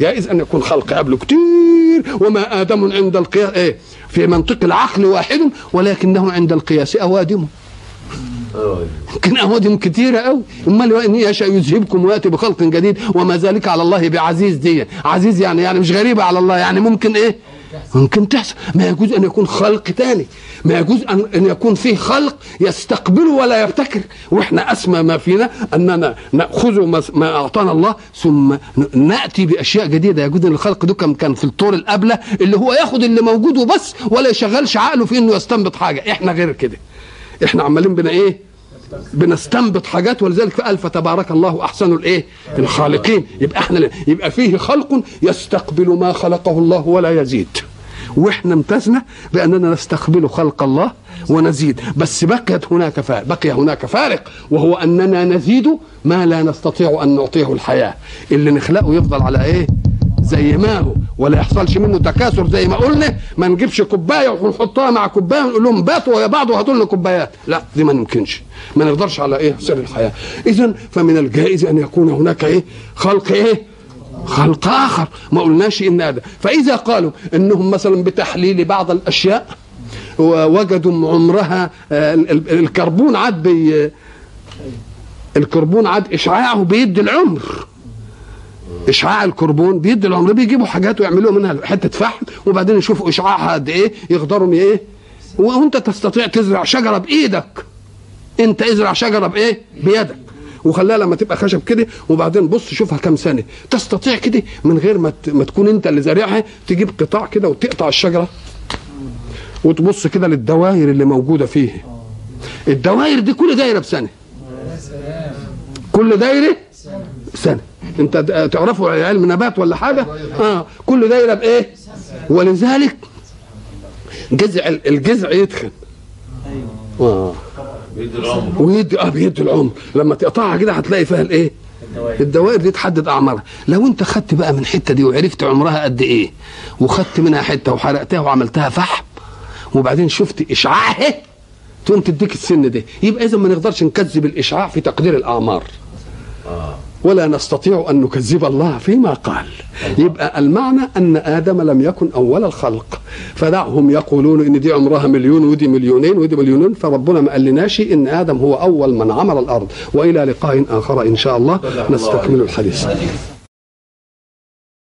جائز 0.00 0.28
أن 0.28 0.40
يكون 0.40 0.62
خلق 0.62 0.92
قبله 0.92 1.16
كتير 1.16 1.40
وما 2.20 2.60
آدم 2.60 2.92
عند 2.92 3.16
القياس 3.16 3.50
إيه 3.50 3.76
في 4.08 4.26
منطق 4.26 4.58
العقل 4.64 5.04
واحد 5.04 5.40
ولكنه 5.72 6.32
عند 6.32 6.52
القياس 6.52 6.96
اوادم 6.96 7.46
يمكن 9.14 9.36
اوادم 9.36 9.76
كتيرة 9.76 10.18
قوي 10.18 10.42
أمال 10.68 10.94
ان 11.04 11.14
يشاء 11.14 11.52
يذهبكم 11.52 12.04
ويأتي 12.04 12.28
بخلق 12.28 12.62
جديد 12.62 12.98
وما 13.14 13.36
ذلك 13.36 13.68
على 13.68 13.82
الله 13.82 14.08
بعزيز 14.08 14.56
دي. 14.56 14.86
عزيز 15.04 15.40
يعني 15.40 15.62
يعني 15.62 15.80
مش 15.80 15.90
غريبه 15.92 16.22
على 16.22 16.38
الله. 16.38 16.56
يعني 16.58 16.80
ممكن 16.80 17.16
إيه؟ 17.16 17.36
ممكن 17.94 18.28
تحصل. 18.28 18.54
ما 18.74 18.88
يجوز 18.88 19.12
أن 19.12 19.24
يكون 19.24 19.46
خلق 19.46 19.82
تاني. 19.82 20.26
ما 20.64 20.78
يجوز 20.78 21.00
ان 21.08 21.46
يكون 21.46 21.74
فيه 21.74 21.96
خلق 21.96 22.36
يستقبل 22.60 23.22
ولا 23.22 23.62
يبتكر. 23.62 24.00
وإحنا 24.30 24.72
أسمى 24.72 25.02
ما 25.02 25.18
فينا 25.18 25.50
أننا 25.74 26.14
نأخذ 26.32 27.02
ما 27.14 27.34
أعطانا 27.36 27.72
الله 27.72 27.94
ثم 28.22 28.56
نأتي 28.94 29.46
بأشياء 29.46 29.86
جديدة. 29.86 30.24
يجوز 30.24 30.46
أن 30.46 30.52
الخلق 30.52 30.84
ده 30.84 30.94
كان 30.94 31.34
في 31.34 31.44
الطور 31.44 31.74
الأبلة 31.74 32.18
اللي 32.40 32.56
هو 32.56 32.72
ياخذ 32.72 33.02
اللي 33.02 33.20
موجود 33.20 33.58
وبس 33.58 33.94
ولا 34.10 34.28
يشغلش 34.30 34.76
عقله 34.76 35.04
في 35.04 35.18
إنه 35.18 35.34
يستنبط 35.34 35.76
حاجة. 35.76 36.12
إحنا 36.12 36.32
غير 36.32 36.52
كده. 36.52 36.76
إحنا 37.44 37.62
عمالين 37.62 37.94
بنا 37.94 38.10
إيه؟ 38.10 38.38
بنستنبط 39.12 39.86
حاجات 39.86 40.22
ولذلك 40.22 40.60
قال 40.60 40.78
فتبارك 40.78 41.30
الله 41.30 41.64
أحسن 41.64 41.92
الإيه؟ 41.92 42.24
الخالقين. 42.58 43.26
يبقى 43.40 43.60
إحنا 43.60 43.90
يبقى 44.06 44.30
فيه 44.30 44.56
خلق 44.56 45.02
يستقبل 45.22 45.88
ما 45.88 46.12
خلقه 46.12 46.58
الله 46.58 46.88
ولا 46.88 47.20
يزيد. 47.22 47.48
وإحنا 48.16 48.54
امتزنا 48.54 49.02
بأننا 49.32 49.70
نستقبل 49.70 50.28
خلق 50.28 50.62
الله 50.62 50.92
ونزيد. 51.28 51.80
بس 51.96 52.24
بقيت 52.24 52.72
هناك 52.72 53.00
فارق 53.00 53.22
بقي 53.26 53.50
هناك 53.52 53.86
فارق 53.86 54.28
وهو 54.50 54.74
أننا 54.74 55.24
نزيد 55.24 55.68
ما 56.04 56.26
لا 56.26 56.42
نستطيع 56.42 57.02
أن 57.02 57.14
نعطيه 57.16 57.52
الحياة. 57.52 57.94
اللي 58.32 58.50
نخلقه 58.50 58.94
يفضل 58.94 59.22
على 59.22 59.44
إيه؟ 59.44 59.66
زي 60.22 60.56
ما 60.56 60.78
هو 60.78 60.94
ولا 61.18 61.38
يحصلش 61.38 61.76
منه 61.78 61.98
تكاثر 61.98 62.48
زي 62.48 62.68
ما 62.68 62.76
قلنا. 62.76 63.16
ما 63.38 63.48
نجيبش 63.48 63.82
كوباية 63.82 64.28
ونحطها 64.28 64.90
مع 64.90 65.06
كوباية 65.06 65.42
ونقول 65.42 65.64
لهم 65.64 65.82
باتوا 65.82 66.16
ويا 66.16 66.26
بعض 66.26 66.50
وهاتوا 66.50 66.74
لنا 66.74 66.84
كوبايات. 66.84 67.30
لا 67.46 67.62
دي 67.76 67.84
ما 67.84 67.92
يمكنش 67.92 68.42
ما 68.76 68.84
نقدرش 68.84 69.20
على 69.20 69.36
إيه؟ 69.36 69.56
سر 69.58 69.78
الحياة. 69.78 70.12
اذا 70.46 70.74
فمن 70.90 71.16
الجائز 71.16 71.64
أن 71.64 71.78
يكون 71.78 72.10
هناك 72.10 72.44
إيه؟ 72.44 72.64
خلق 72.94 73.32
إيه؟ 73.32 73.62
خلق 74.26 74.68
آخر. 74.68 75.08
ما 75.32 75.40
قلناش 75.40 75.82
إن 75.82 76.00
هذا. 76.00 76.20
فإذا 76.40 76.76
قالوا 76.76 77.10
إنهم 77.34 77.70
مثلا 77.70 78.02
بتحليل 78.02 78.64
بعض 78.64 78.90
الأشياء 78.90 79.46
ووجدوا 80.18 81.12
عمرها 81.12 81.70
الكربون 81.92 83.16
عاد 83.16 83.90
الكربون 85.36 85.86
عاد 85.86 86.12
إشعاعه 86.12 86.64
بيدي 86.64 87.00
العمر. 87.00 87.66
إشعاع 88.90 89.24
الكربون 89.24 89.78
بيدي 89.78 90.06
العمر 90.06 90.32
بيجيبوا 90.32 90.66
حاجات 90.66 91.00
ويعملوا 91.00 91.32
منها 91.32 91.56
حتة 91.66 91.88
فحم 91.88 92.26
وبعدين 92.46 92.78
يشوفوا 92.78 93.08
اشعاعها 93.08 93.52
قد 93.54 93.68
إيه 93.68 93.92
يقدروا 94.10 94.52
إيه؟ 94.52 94.80
وأنت 95.38 95.76
تستطيع 95.76 96.26
تزرع 96.26 96.64
شجرة 96.64 96.98
بإيدك. 96.98 97.64
أنت 98.40 98.62
ازرع 98.62 98.92
شجرة 98.92 99.26
بإيه؟ 99.26 99.60
بيدك. 99.84 100.16
وخليها 100.64 100.98
لما 100.98 101.16
تبقى 101.16 101.36
خشب 101.36 101.64
كده 101.64 101.86
وبعدين 102.08 102.48
بص 102.48 102.74
شوفها 102.74 102.98
كام 102.98 103.16
سنه 103.16 103.42
تستطيع 103.70 104.16
كده 104.16 104.42
من 104.64 104.78
غير 104.78 104.98
ما 104.98 105.12
ما 105.28 105.44
تكون 105.44 105.68
أنت 105.68 105.86
اللي 105.86 106.02
زارعها 106.02 106.44
تجيب 106.66 106.90
قطاع 107.00 107.26
كده 107.26 107.48
وتقطع 107.48 107.88
الشجرة. 107.88 108.28
وتبص 109.64 110.06
كده 110.06 110.26
للدوائر 110.28 110.90
اللي 110.90 111.04
موجودة 111.04 111.46
فيه. 111.46 111.84
الدوائر 112.68 113.20
دي 113.20 113.32
كل 113.32 113.56
دايرة 113.56 113.78
بسنه 113.78 114.08
كل 115.92 116.16
دايرة؟ 116.16 116.56
سنة. 117.34 117.60
انت 118.00 118.16
تعرفوا 118.52 119.06
علم 119.06 119.32
نبات 119.32 119.58
ولا 119.58 119.76
حاجة؟ 119.76 120.06
آه. 120.40 120.66
كل 120.86 121.08
دايره 121.08 121.34
بايه 121.34 121.74
ولذلك 122.30 122.96
جذع 124.32 124.68
الجذع 124.68 125.30
يدخن. 125.30 125.70
آه. 127.00 127.34
بيد 127.96 128.16
العمر. 128.16 128.62
ويدي 128.62 129.00
آه 129.00 129.08
بيدي 129.08 129.42
العمر. 129.42 129.70
لما 129.94 130.14
تقطعها 130.14 130.56
كده 130.56 130.72
هتلاقي 130.72 131.04
فيها 131.04 131.20
الإيه؟ 131.20 131.50
الدوائر. 132.20 132.56
دي 132.60 132.70
تحدد 132.70 133.08
أعمارها. 133.08 133.42
لو 133.68 133.86
انت 133.86 134.02
خدت 134.02 134.34
بقى 134.34 134.52
من 134.52 134.58
الحته 134.58 134.94
دي 134.94 135.04
وعرفت 135.04 135.42
عمرها 135.44 135.84
قد 135.84 136.02
إيه 136.02 136.32
وخدت 136.80 137.20
منها 137.20 137.42
حتة 137.42 137.72
وحرقتها 137.72 138.20
وعملتها 138.20 138.68
فحم 138.68 139.04
وبعدين 139.74 140.08
شفت 140.08 140.50
إشعاعها 140.50 141.14
تقوم 141.86 142.00
تديك 142.00 142.32
السن 142.34 142.70
ده. 142.70 142.82
يبقى 143.02 143.24
اذا 143.24 143.38
ما 143.38 143.48
نقدرش 143.48 143.82
نكذب 143.82 144.24
الإشعاع 144.24 144.68
في 144.68 144.80
تقدير 144.80 145.16
الأعمار. 145.16 145.62
ولا 147.04 147.26
نستطيع 147.26 147.86
أن 147.90 148.00
نكذب 148.00 148.44
الله 148.44 148.78
فيما 148.78 149.14
قال. 149.14 149.44
يبقى 149.98 150.38
المعنى 150.38 150.80
أن 150.96 151.16
آدم 151.16 151.62
لم 151.62 151.80
يكن 151.80 152.08
أول 152.14 152.44
الخلق. 152.44 153.00
فدعهم 153.34 153.90
يقولون 153.90 154.46
إن 154.46 154.60
دي 154.60 154.72
عمرها 154.72 155.06
مليون 155.06 155.44
ودي 155.44 155.68
مليونين 155.68 156.18
ودي 156.18 156.36
مليونين 156.36 156.74
فربنا 156.74 157.20
ما 157.20 157.32
قالناش 157.32 157.80
إن 157.80 158.08
آدم 158.08 158.36
هو 158.36 158.54
أول 158.54 158.94
من 158.94 159.10
عمر 159.10 159.38
الأرض. 159.38 159.68
وإلى 159.94 160.24
لقاء 160.24 160.64
آخر 160.70 161.02
إن 161.02 161.16
شاء 161.16 161.36
الله. 161.36 161.60
نستكمل 161.90 162.40
الحديث. 162.40 162.86